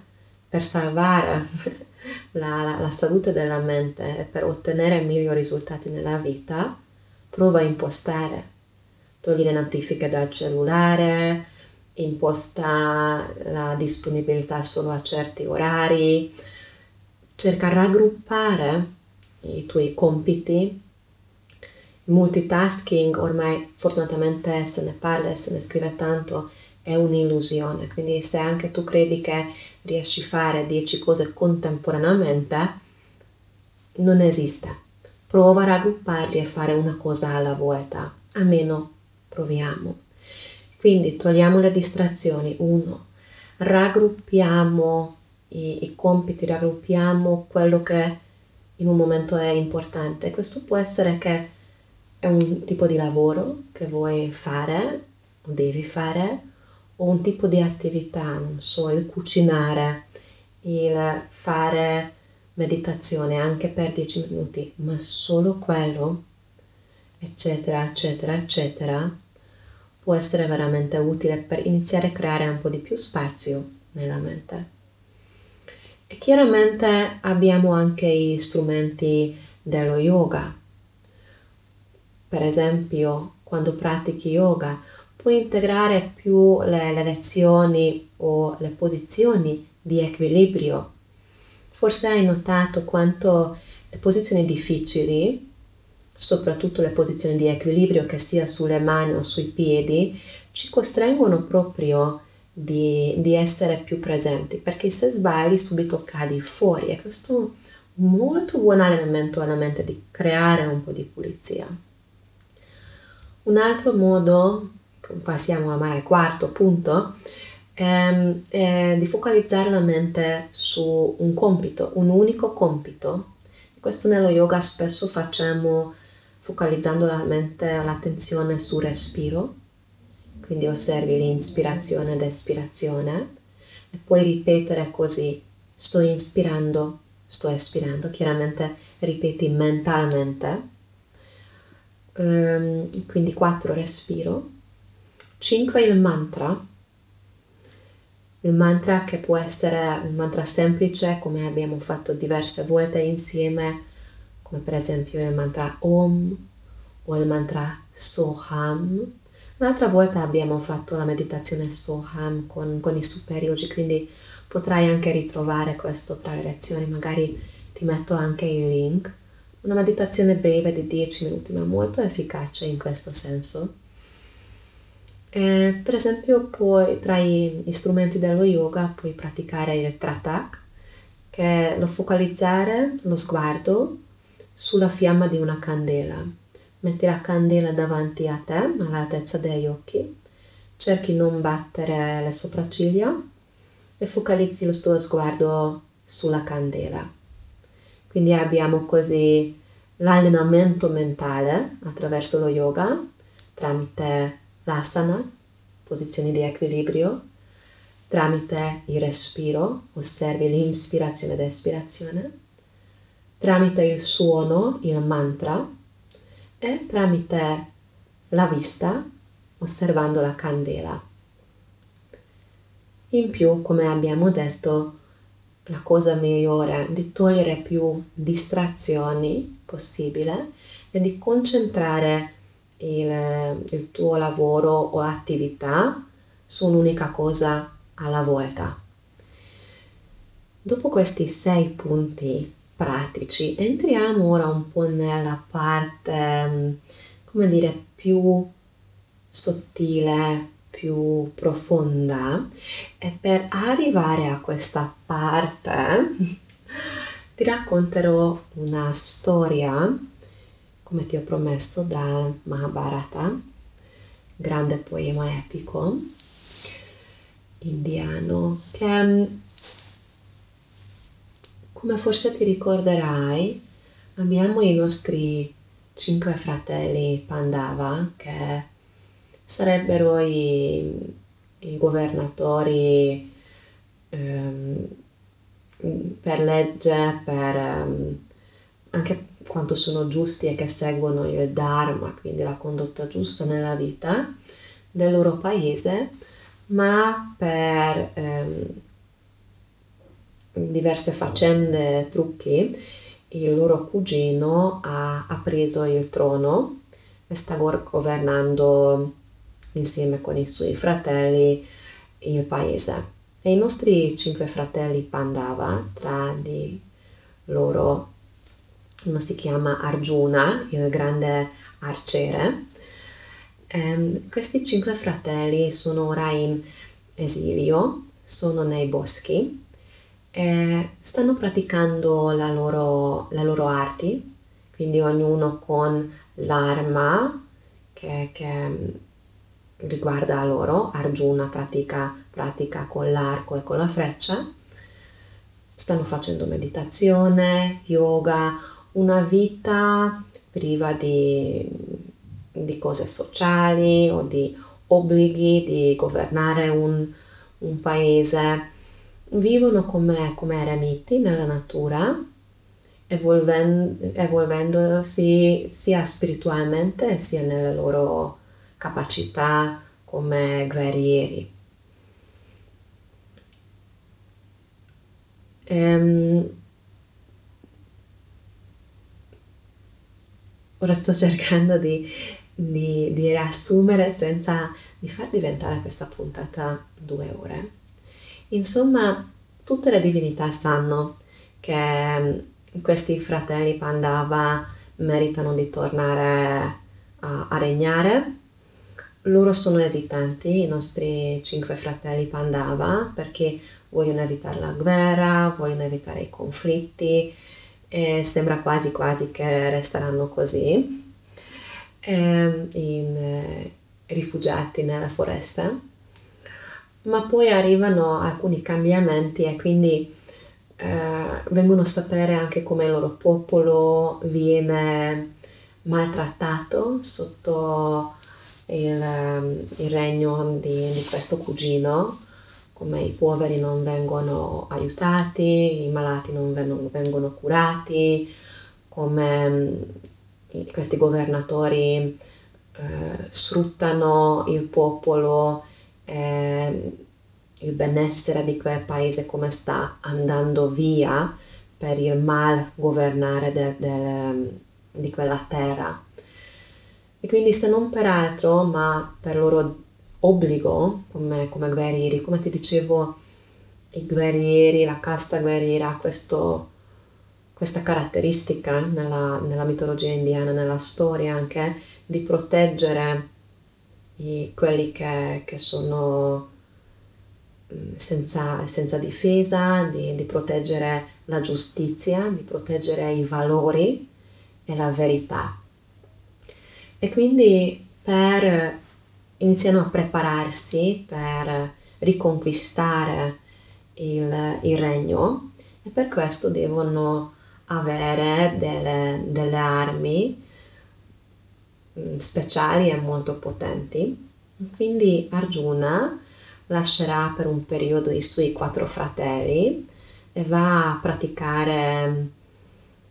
per 0.47 0.61
salvare 0.61 1.47
la, 2.33 2.61
la, 2.61 2.77
la, 2.79 2.91
salute 2.91 3.33
della 3.33 3.57
mente 3.57 4.15
e 4.15 4.23
per 4.25 4.43
ottenere 4.43 5.01
migliori 5.01 5.39
risultati 5.39 5.89
nella 5.89 6.17
vita, 6.17 6.77
prova 7.31 7.57
a 7.57 7.63
impostare. 7.63 8.43
Togli 9.19 9.41
le 9.41 9.53
notifiche 9.53 10.07
dal 10.07 10.29
cellulare, 10.29 11.45
imposta 11.93 13.27
la 13.45 13.73
disponibilità 13.75 14.61
solo 14.61 14.91
a 14.91 15.01
certi 15.01 15.45
orari, 15.45 16.31
cerca 17.33 17.69
di 17.69 17.73
raggruppare 17.73 18.85
i 19.41 19.65
tuoi 19.65 19.95
compiti. 19.95 20.88
Multitasking 22.09 23.15
ormai 23.17 23.71
fortunatamente 23.75 24.65
se 24.65 24.83
ne 24.83 24.91
parla 24.91 25.31
e 25.31 25.35
se 25.35 25.51
ne 25.53 25.59
scrive 25.59 25.95
tanto, 25.95 26.49
è 26.81 26.95
un'illusione, 26.95 27.87
quindi 27.87 28.21
se 28.23 28.37
anche 28.37 28.71
tu 28.71 28.83
credi 28.83 29.21
che 29.21 29.45
riesci 29.83 30.21
a 30.21 30.27
fare 30.27 30.65
10 30.65 30.99
cose 30.99 31.33
contemporaneamente, 31.33 32.87
non 33.97 34.21
esiste. 34.21 34.87
Prova 35.27 35.61
a 35.61 35.65
raggrupparli 35.65 36.39
e 36.39 36.45
fare 36.45 36.73
una 36.73 36.95
cosa 36.95 37.35
alla 37.35 37.53
volta, 37.53 38.11
almeno 38.33 38.91
proviamo. 39.29 39.97
Quindi 40.77 41.15
togliamo 41.15 41.59
le 41.59 41.71
distrazioni, 41.71 42.55
uno, 42.57 43.05
raggruppiamo 43.57 45.17
i, 45.49 45.83
i 45.83 45.93
compiti, 45.93 46.45
raggruppiamo 46.47 47.45
quello 47.47 47.83
che 47.83 48.17
in 48.77 48.87
un 48.87 48.95
momento 48.95 49.35
è 49.35 49.49
importante. 49.49 50.31
Questo 50.31 50.63
può 50.65 50.77
essere 50.77 51.19
che 51.19 51.57
è 52.19 52.27
un 52.27 52.65
tipo 52.65 52.85
di 52.85 52.95
lavoro 52.95 53.63
che 53.71 53.87
vuoi 53.87 54.31
fare 54.31 55.03
o 55.41 55.51
devi 55.51 55.83
fare 55.83 56.41
o 56.97 57.05
un 57.05 57.21
tipo 57.21 57.47
di 57.47 57.61
attività, 57.61 58.33
non 58.33 58.59
so, 58.59 58.89
il 58.89 59.05
cucinare, 59.05 60.03
il 60.61 61.23
fare 61.29 62.13
meditazione 62.55 63.37
anche 63.37 63.69
per 63.69 63.93
10 63.93 64.27
minuti, 64.29 64.73
ma 64.75 64.97
solo 64.97 65.59
quello, 65.59 66.23
eccetera, 67.19 67.85
eccetera, 67.85 68.33
eccetera, 68.33 69.17
può 70.03 70.13
essere 70.13 70.45
veramente 70.45 70.97
utile 70.97 71.37
per 71.37 71.65
iniziare 71.65 72.07
a 72.07 72.11
creare 72.11 72.49
un 72.49 72.59
po' 72.59 72.67
di 72.67 72.79
più 72.79 72.97
spazio 72.97 73.69
nella 73.93 74.17
mente. 74.17 74.77
E 76.05 76.17
chiaramente 76.17 77.19
abbiamo 77.21 77.71
anche 77.71 78.07
gli 78.07 78.37
strumenti 78.39 79.37
dello 79.61 79.95
yoga. 79.95 80.58
Per 82.29 82.43
esempio, 82.43 83.33
quando 83.43 83.75
pratichi 83.75 84.29
yoga, 84.29 84.79
puoi 85.15 85.41
integrare 85.41 86.11
più 86.13 86.61
le, 86.61 86.93
le 86.93 87.03
lezioni 87.03 88.09
o 88.17 88.55
le 88.59 88.69
posizioni 88.69 89.67
di 89.81 89.99
equilibrio. 89.99 90.91
Forse 91.71 92.07
hai 92.07 92.23
notato 92.23 92.85
quanto 92.85 93.57
le 93.89 93.97
posizioni 93.97 94.45
difficili, 94.45 95.51
soprattutto 96.13 96.81
le 96.81 96.89
posizioni 96.89 97.35
di 97.35 97.47
equilibrio 97.47 98.05
che 98.05 98.19
sia 98.19 98.45
sulle 98.45 98.79
mani 98.79 99.13
o 99.13 99.23
sui 99.23 99.45
piedi, 99.45 100.19
ci 100.51 100.69
costringono 100.69 101.43
proprio 101.43 102.21
di, 102.53 103.15
di 103.17 103.33
essere 103.33 103.77
più 103.77 103.99
presenti, 103.99 104.57
perché 104.57 104.91
se 104.91 105.09
sbagli 105.09 105.57
subito 105.57 106.03
cadi 106.03 106.41
fuori 106.41 106.87
e 106.87 107.01
questo 107.01 107.33
è 107.33 107.39
un 107.39 107.53
molto 107.95 108.59
buon 108.59 108.81
allenamento 108.81 109.41
alla 109.41 109.55
mente 109.55 109.83
di 109.83 110.03
creare 110.11 110.65
un 110.65 110.83
po' 110.83 110.91
di 110.91 111.03
pulizia. 111.03 111.67
Un 113.49 113.57
altro 113.57 113.93
modo 113.93 114.69
passiamo 115.23 115.71
ormai 115.71 115.93
al 115.97 116.03
quarto 116.03 116.51
punto, 116.51 117.15
ehm, 117.73 118.43
è 118.47 118.95
di 118.99 119.07
focalizzare 119.07 119.71
la 119.71 119.79
mente 119.79 120.49
su 120.51 121.15
un 121.17 121.33
compito, 121.33 121.93
un 121.95 122.09
unico 122.09 122.51
compito. 122.51 123.33
Questo 123.79 124.07
nello 124.07 124.29
yoga 124.29 124.61
spesso 124.61 125.07
facciamo 125.07 125.95
focalizzando 126.41 127.07
la 127.07 127.23
mente, 127.23 127.65
l'attenzione 127.83 128.59
sul 128.59 128.83
respiro, 128.83 129.55
quindi 130.45 130.67
osservi 130.67 131.17
l'inspirazione 131.17 132.13
ed 132.13 132.21
espirazione 132.21 133.35
e 133.89 133.97
puoi 133.97 134.21
ripetere 134.21 134.91
così, 134.91 135.41
sto 135.75 136.01
inspirando, 136.01 136.99
sto 137.25 137.49
espirando, 137.49 138.11
chiaramente 138.11 138.75
ripeti 138.99 139.49
mentalmente, 139.49 140.77
ehm, 142.19 143.05
quindi 143.05 143.33
quattro 143.33 143.73
respiro 143.73 144.57
5 145.39 145.81
il 145.81 145.97
mantra. 145.97 146.67
Il 148.41 148.53
mantra 148.53 149.05
che 149.05 149.17
può 149.17 149.37
essere 149.37 150.01
un 150.03 150.15
mantra 150.15 150.43
semplice, 150.43 151.17
come 151.21 151.47
abbiamo 151.47 151.79
fatto 151.79 152.13
diverse 152.13 152.65
volte 152.65 152.99
insieme, 152.99 153.83
come 154.41 154.61
per 154.61 154.73
esempio 154.73 155.25
il 155.25 155.33
mantra 155.33 155.77
Om 155.79 156.37
o 157.05 157.15
il 157.15 157.25
mantra 157.25 157.81
Soham. 157.93 159.13
Un'altra 159.57 159.87
volta 159.87 160.21
abbiamo 160.21 160.59
fatto 160.59 160.97
la 160.97 161.05
meditazione 161.05 161.71
Soham 161.71 162.47
con, 162.47 162.81
con 162.81 162.97
i 162.97 163.03
superiori, 163.03 163.67
quindi 163.71 164.09
potrai 164.45 164.89
anche 164.89 165.11
ritrovare 165.11 165.77
questo 165.77 166.17
tra 166.17 166.35
le 166.35 166.43
lezioni, 166.43 166.85
magari 166.85 167.41
ti 167.71 167.85
metto 167.85 168.13
anche 168.13 168.43
il 168.43 168.67
link. 168.67 169.13
Una 169.61 169.73
meditazione 169.73 170.35
breve 170.35 170.71
di 170.71 170.87
10 170.87 171.25
minuti, 171.25 171.51
ma 171.51 171.63
molto 171.65 172.01
efficace 172.01 172.65
in 172.65 172.79
questo 172.79 173.13
senso. 173.13 173.73
Eh, 175.29 175.81
per 175.83 175.95
esempio, 175.95 176.45
poi, 176.45 176.99
tra 176.99 177.19
gli 177.19 177.71
strumenti 177.71 178.19
dello 178.19 178.43
yoga 178.43 178.93
puoi 178.95 179.11
praticare 179.11 179.75
il 179.75 179.97
tratak, 179.97 180.61
che 181.29 181.75
è 181.75 181.77
lo 181.77 181.87
focalizzare 181.87 182.95
lo 183.01 183.17
sguardo 183.17 183.97
sulla 184.53 184.89
fiamma 184.89 185.27
di 185.27 185.37
una 185.37 185.59
candela. 185.59 186.23
Metti 186.81 187.05
la 187.05 187.19
candela 187.19 187.73
davanti 187.73 188.29
a 188.29 188.41
te, 188.43 188.53
all'altezza 188.53 189.37
degli 189.37 189.67
occhi, 189.67 190.15
cerchi 190.77 191.11
di 191.11 191.17
non 191.17 191.41
battere 191.41 192.23
le 192.23 192.31
sopracciglia 192.31 193.13
e 193.97 194.05
focalizzi 194.05 194.65
lo 194.65 194.79
tuo 194.79 194.97
sguardo 194.97 195.81
sulla 196.05 196.43
candela. 196.43 197.18
Quindi 198.09 198.33
abbiamo 198.33 198.85
così 198.85 199.57
l'allenamento 199.97 200.89
mentale 200.89 201.77
attraverso 201.83 202.39
lo 202.39 202.47
yoga 202.47 203.01
tramite 203.59 204.37
l'asana, 204.63 205.21
posizioni 205.83 206.31
di 206.31 206.41
equilibrio, 206.41 207.21
tramite 208.07 208.83
il 208.85 209.01
respiro, 209.01 209.83
osservi 209.93 210.47
l'inspirazione 210.47 211.33
ed 211.33 211.41
espirazione, 211.41 212.39
tramite 213.37 213.83
il 213.83 213.99
suono, 213.99 214.79
il 214.83 215.01
mantra 215.01 215.69
e 216.57 216.85
tramite 216.87 217.65
la 218.29 218.45
vista, 218.45 219.05
osservando 219.57 220.21
la 220.21 220.35
candela. 220.35 221.03
In 223.09 223.29
più, 223.29 223.61
come 223.61 223.87
abbiamo 223.87 224.29
detto, 224.29 224.98
la 225.69 225.79
cosa 225.81 226.15
migliore 226.15 226.87
di 226.89 227.11
togliere 227.11 227.57
più 227.57 228.03
distrazioni 228.13 229.61
possibile 229.65 230.51
e 230.91 230.99
di 230.99 231.17
concentrare 231.17 232.33
il, 232.77 233.65
il 233.69 233.91
tuo 233.91 234.17
lavoro 234.17 234.71
o 234.71 234.99
attività 234.99 236.03
su 236.45 236.67
un'unica 236.67 237.09
cosa 237.09 237.71
alla 237.95 238.21
volta. 238.23 238.77
Dopo 240.61 240.89
questi 240.89 241.27
sei 241.27 241.69
punti 241.69 242.53
pratici, 242.75 243.55
entriamo 243.57 244.25
ora 244.25 244.47
un 244.47 244.71
po' 244.71 244.87
nella 244.87 245.41
parte, 245.49 246.79
come 247.25 247.47
dire, 247.47 247.85
più 247.95 248.47
sottile, 249.27 250.47
più 250.79 251.31
profonda 251.35 252.47
e 252.97 253.17
per 253.19 253.47
arrivare 253.49 254.29
a 254.29 254.39
questa 254.39 254.93
parte 255.05 256.15
ti 257.35 257.43
racconterò 257.43 258.41
una 258.53 258.93
storia 258.93 259.97
come 260.83 261.05
ti 261.05 261.17
ho 261.17 261.21
promesso, 261.21 261.83
da 261.83 262.31
Mahabharata, 262.43 263.39
grande 264.35 264.77
poema 264.77 265.31
epico 265.37 266.01
indiano, 267.59 268.59
che 268.71 269.03
mm, 269.03 269.23
come 271.73 271.97
forse 271.97 272.35
ti 272.35 272.43
ricorderai, 272.43 273.63
abbiamo 274.15 274.61
i 274.61 274.73
nostri 274.73 275.53
cinque 275.93 276.33
fratelli 276.33 277.23
Pandava 277.23 278.13
che 278.15 278.63
sarebbero 279.49 280.19
i, 280.19 280.93
i 281.59 281.77
governatori 281.77 283.33
um, 284.11 284.87
per 286.21 286.39
legge, 286.39 287.21
per 287.25 287.55
um, 287.55 288.19
anche 288.91 289.25
quanto 289.47 289.73
sono 289.73 290.07
giusti 290.07 290.45
e 290.45 290.53
che 290.53 290.67
seguono 290.67 291.27
il 291.27 291.49
Dharma, 291.49 292.15
quindi 292.21 292.43
la 292.43 292.53
condotta 292.53 293.07
giusta 293.07 293.45
nella 293.45 293.73
vita 293.73 294.31
del 294.91 295.11
loro 295.11 295.37
paese, 295.37 296.11
ma 296.67 297.35
per 297.35 298.11
ehm, 298.13 298.65
diverse 300.53 301.11
faccende 301.11 302.07
trucchi 302.09 302.77
il 303.29 303.55
loro 303.55 303.87
cugino 303.87 304.79
ha, 304.83 305.25
ha 305.27 305.41
preso 305.43 305.85
il 305.85 306.07
trono 306.09 306.81
e 307.27 307.33
sta 307.33 307.55
governando 307.55 309.13
insieme 309.73 310.21
con 310.21 310.37
i 310.37 310.47
suoi 310.47 310.75
fratelli 310.75 311.65
il 312.19 312.43
paese. 312.43 313.17
E 313.41 313.51
i 313.51 313.57
nostri 313.57 314.17
cinque 314.17 314.47
fratelli 314.47 315.01
Pandava, 315.01 315.87
tra 315.93 316.35
di 316.37 316.79
loro 317.45 318.11
uno 319.05 319.19
si 319.19 319.35
chiama 319.35 319.79
Arjuna, 319.79 320.67
il 320.71 320.89
grande 320.89 321.49
arciere, 321.79 322.65
e 323.67 324.23
questi 324.29 324.65
cinque 324.65 324.95
fratelli 324.95 325.71
sono 325.71 326.07
ora 326.07 326.31
in 326.31 326.61
esilio, 327.15 328.05
sono 328.23 328.63
nei 328.63 328.87
boschi 328.87 329.65
e 330.31 330.89
stanno 330.99 331.35
praticando 331.35 332.31
la 332.31 332.51
loro, 332.51 333.27
la 333.31 333.43
loro 333.43 333.67
arte, 333.67 334.21
quindi 334.75 334.99
ognuno 334.99 335.59
con 335.59 336.11
l'arma 336.35 337.45
che, 337.93 338.29
che 338.33 338.71
riguarda 339.81 340.43
loro. 340.43 340.91
Arjuna 340.91 341.45
pratica, 341.45 342.15
pratica 342.29 342.85
con 342.87 343.11
l'arco 343.11 343.55
e 343.55 343.63
con 343.63 343.77
la 343.77 343.87
freccia. 343.87 344.47
Stanno 345.73 346.03
facendo 346.03 346.45
meditazione, 346.45 347.81
yoga, 347.85 348.59
una 348.93 349.21
vita 349.21 350.23
priva 350.51 350.93
di, 350.93 351.69
di 352.51 352.79
cose 352.79 353.05
sociali 353.07 354.09
o 354.09 354.23
di 354.23 354.57
obblighi 354.87 355.63
di 355.63 355.95
governare 355.95 356.69
un, 356.69 357.07
un 357.59 357.79
paese. 357.79 358.71
Vivono 359.31 359.85
come, 359.85 360.33
come 360.35 360.59
eremiti 360.61 361.19
nella 361.19 361.45
natura, 361.45 362.19
evolvendosi 363.07 365.69
sia 365.71 366.05
spiritualmente 366.05 367.19
sia 367.19 367.41
nelle 367.41 367.73
loro 367.73 368.38
capacità 368.79 369.81
come 370.05 370.65
guerrieri. 370.67 371.51
Ehm, 375.65 376.49
ora 380.79 380.95
sto 380.95 381.13
cercando 381.13 381.77
di, 381.77 382.09
di, 382.55 383.11
di 383.13 383.27
riassumere 383.27 384.11
senza 384.11 384.73
di 384.97 385.09
far 385.09 385.29
diventare 385.29 385.81
questa 385.81 386.05
puntata 386.05 386.83
due 386.97 387.31
ore. 387.37 387.71
Insomma, 388.49 389.29
tutte 389.63 389.91
le 389.91 390.01
divinità 390.01 390.51
sanno 390.51 391.17
che 391.59 392.45
questi 392.81 393.19
fratelli 393.19 393.75
Pandava 393.75 394.65
meritano 394.95 395.53
di 395.53 395.69
tornare 395.69 396.77
a, 397.19 397.47
a 397.49 397.57
regnare 397.57 398.38
loro 399.23 399.53
sono 399.53 399.79
esitanti, 399.79 400.61
i 400.61 400.67
nostri 400.67 401.41
cinque 401.43 401.75
fratelli 401.75 402.25
Pandava, 402.25 403.11
perché 403.13 403.59
vogliono 403.89 404.21
evitare 404.21 404.59
la 404.59 404.71
guerra, 404.71 405.55
vogliono 405.57 405.83
evitare 405.83 406.21
i 406.21 406.29
conflitti 406.29 407.33
e 407.87 408.23
sembra 408.23 408.59
quasi 408.59 408.91
quasi 408.91 409.31
che 409.31 409.69
resteranno 409.71 410.29
così, 410.29 411.11
ehm, 411.99 412.69
in, 412.73 413.15
eh, 413.17 413.71
rifugiati 414.07 414.83
nella 414.83 415.09
foresta. 415.09 415.77
Ma 417.01 417.21
poi 417.23 417.49
arrivano 417.49 418.19
alcuni 418.19 418.61
cambiamenti 418.61 419.43
e 419.43 419.55
quindi 419.55 420.13
eh, 420.75 421.41
vengono 421.49 421.81
a 421.81 421.85
sapere 421.85 422.33
anche 422.33 422.63
come 422.63 422.85
il 422.85 422.91
loro 422.91 423.09
popolo 423.11 424.19
viene 424.23 425.35
maltrattato 425.83 426.99
sotto 427.01 428.15
il, 428.69 429.01
ehm, 429.01 429.65
il 429.77 429.89
regno 429.89 430.57
di, 430.59 430.91
di 430.93 431.03
questo 431.05 431.37
cugino, 431.37 432.19
come 432.73 433.01
i 433.01 433.11
poveri 433.11 433.59
non 433.59 433.83
vengono 433.83 434.67
aiutati, 434.69 435.83
i 435.83 435.89
malati 435.89 436.31
non 436.31 436.53
vengono, 436.53 437.31
curati, 437.33 438.33
come 438.87 439.49
mm, 439.49 440.61
questi 440.71 440.97
governatori 440.97 442.17
eh, 442.77 443.25
sfruttano 443.29 444.45
il 444.47 444.61
popolo, 444.63 445.63
eh, 446.05 446.93
il 447.61 447.71
benessere 447.73 448.45
di 448.45 448.57
quel 448.57 448.79
paese 448.81 449.25
come 449.25 449.51
sta 449.51 449.97
andando 449.99 450.69
via 450.69 451.35
per 451.77 451.99
il 451.99 452.17
mal 452.17 452.71
governare 452.75 453.51
de, 453.51 453.75
de, 453.77 454.59
di 454.91 455.09
quella 455.09 455.45
terra. 455.47 456.01
E 457.21 457.27
quindi 457.27 457.53
se 457.53 457.67
non 457.67 457.89
per 457.89 458.05
altro, 458.05 458.63
ma 458.63 459.15
per 459.19 459.35
loro 459.35 459.83
obbligo 460.19 461.03
come, 461.11 461.49
come 461.49 461.69
guerrieri, 461.69 462.21
come 462.21 462.39
ti 462.41 462.49
dicevo, 462.49 463.17
i 463.91 464.05
guerrieri, 464.05 464.85
la 464.85 464.99
casta 464.99 465.39
guerriera 465.39 465.89
ha 465.89 465.97
questa 467.53 467.81
caratteristica 467.81 468.79
nella, 468.79 469.39
nella, 469.39 469.63
mitologia 469.63 470.09
indiana, 470.09 470.51
nella 470.51 470.77
storia 470.77 471.35
anche, 471.35 471.81
di 472.05 472.19
proteggere 472.19 473.27
i, 474.17 474.51
quelli 474.55 474.91
che, 474.91 475.43
che 475.45 475.57
sono 475.57 476.49
mm, 477.73 477.95
senza, 477.95 478.67
senza 478.67 478.97
difesa, 478.97 479.83
di, 479.91 480.15
di, 480.15 480.23
proteggere 480.23 481.17
la 481.25 481.41
giustizia, 481.41 482.27
di 482.29 482.43
proteggere 482.43 483.11
i 483.11 483.23
valori 483.23 484.07
e 484.65 484.75
la 484.75 484.89
verità. 484.89 485.58
E 486.99 487.09
quindi 487.09 487.87
per 488.03 488.77
iniziano 489.37 489.79
a 489.79 489.89
prepararsi 489.89 491.05
per 491.07 491.73
riconquistare 491.99 493.37
il, 493.95 494.59
il 494.63 494.77
regno 494.77 495.51
e 495.83 495.89
per 495.89 496.09
questo 496.09 496.49
devono 496.49 497.33
avere 497.65 498.55
delle, 498.57 499.23
delle 499.27 499.55
armi 499.55 500.43
mm, 501.97 502.17
speciali 502.17 502.89
e 502.89 502.97
molto 502.97 503.37
potenti. 503.39 504.27
Quindi 504.75 505.27
Arjuna 505.31 506.19
lascerà 506.67 507.33
per 507.35 507.47
un 507.47 507.65
periodo 507.65 508.11
i 508.11 508.21
suoi 508.21 508.51
quattro 508.51 508.85
fratelli 508.85 509.87
e 510.33 510.43
va 510.43 510.91
a 510.91 510.99
praticare 511.01 512.29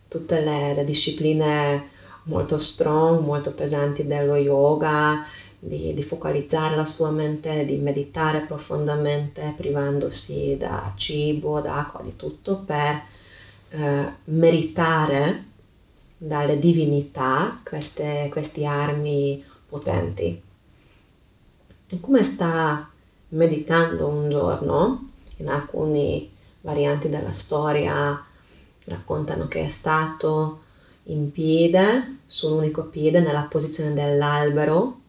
tutte 0.07 0.41
le, 0.41 0.73
le 0.75 0.85
discipline 0.85 1.97
molto 2.23 2.57
strong, 2.57 3.23
molto 3.23 3.53
pesanti 3.53 4.05
dello 4.05 4.35
yoga, 4.35 5.25
di, 5.59 5.93
di, 5.93 6.03
focalizzare 6.03 6.75
la 6.75 6.85
sua 6.85 7.11
mente, 7.11 7.65
di 7.65 7.75
meditare 7.75 8.41
profondamente, 8.41 9.53
privandosi 9.57 10.55
da 10.57 10.93
cibo, 10.95 11.59
da 11.59 11.79
acqua, 11.79 12.01
di 12.01 12.15
tutto, 12.15 12.63
per 12.65 13.01
eh, 13.69 14.13
meritare 14.25 15.45
dalle 16.17 16.59
divinità 16.59 17.59
queste, 17.63 18.29
queste 18.31 18.65
armi 18.65 19.43
potenti. 19.67 20.41
E 21.91 21.99
come 21.99 22.23
sta 22.23 22.89
meditando 23.29 24.07
un 24.07 24.29
giorno, 24.29 25.09
in 25.37 25.49
alcune 25.49 26.27
varianti 26.61 27.09
della 27.09 27.33
storia 27.33 28.23
raccontano 28.85 29.47
che 29.47 29.65
è 29.65 29.67
stato 29.67 30.63
in 31.09 31.31
piede, 31.31 32.19
su 32.25 32.47
un 32.47 32.57
unico 32.57 32.85
piede, 32.85 33.19
nella 33.19 33.47
posizione 33.49 33.93
dell'albero, 33.93 34.99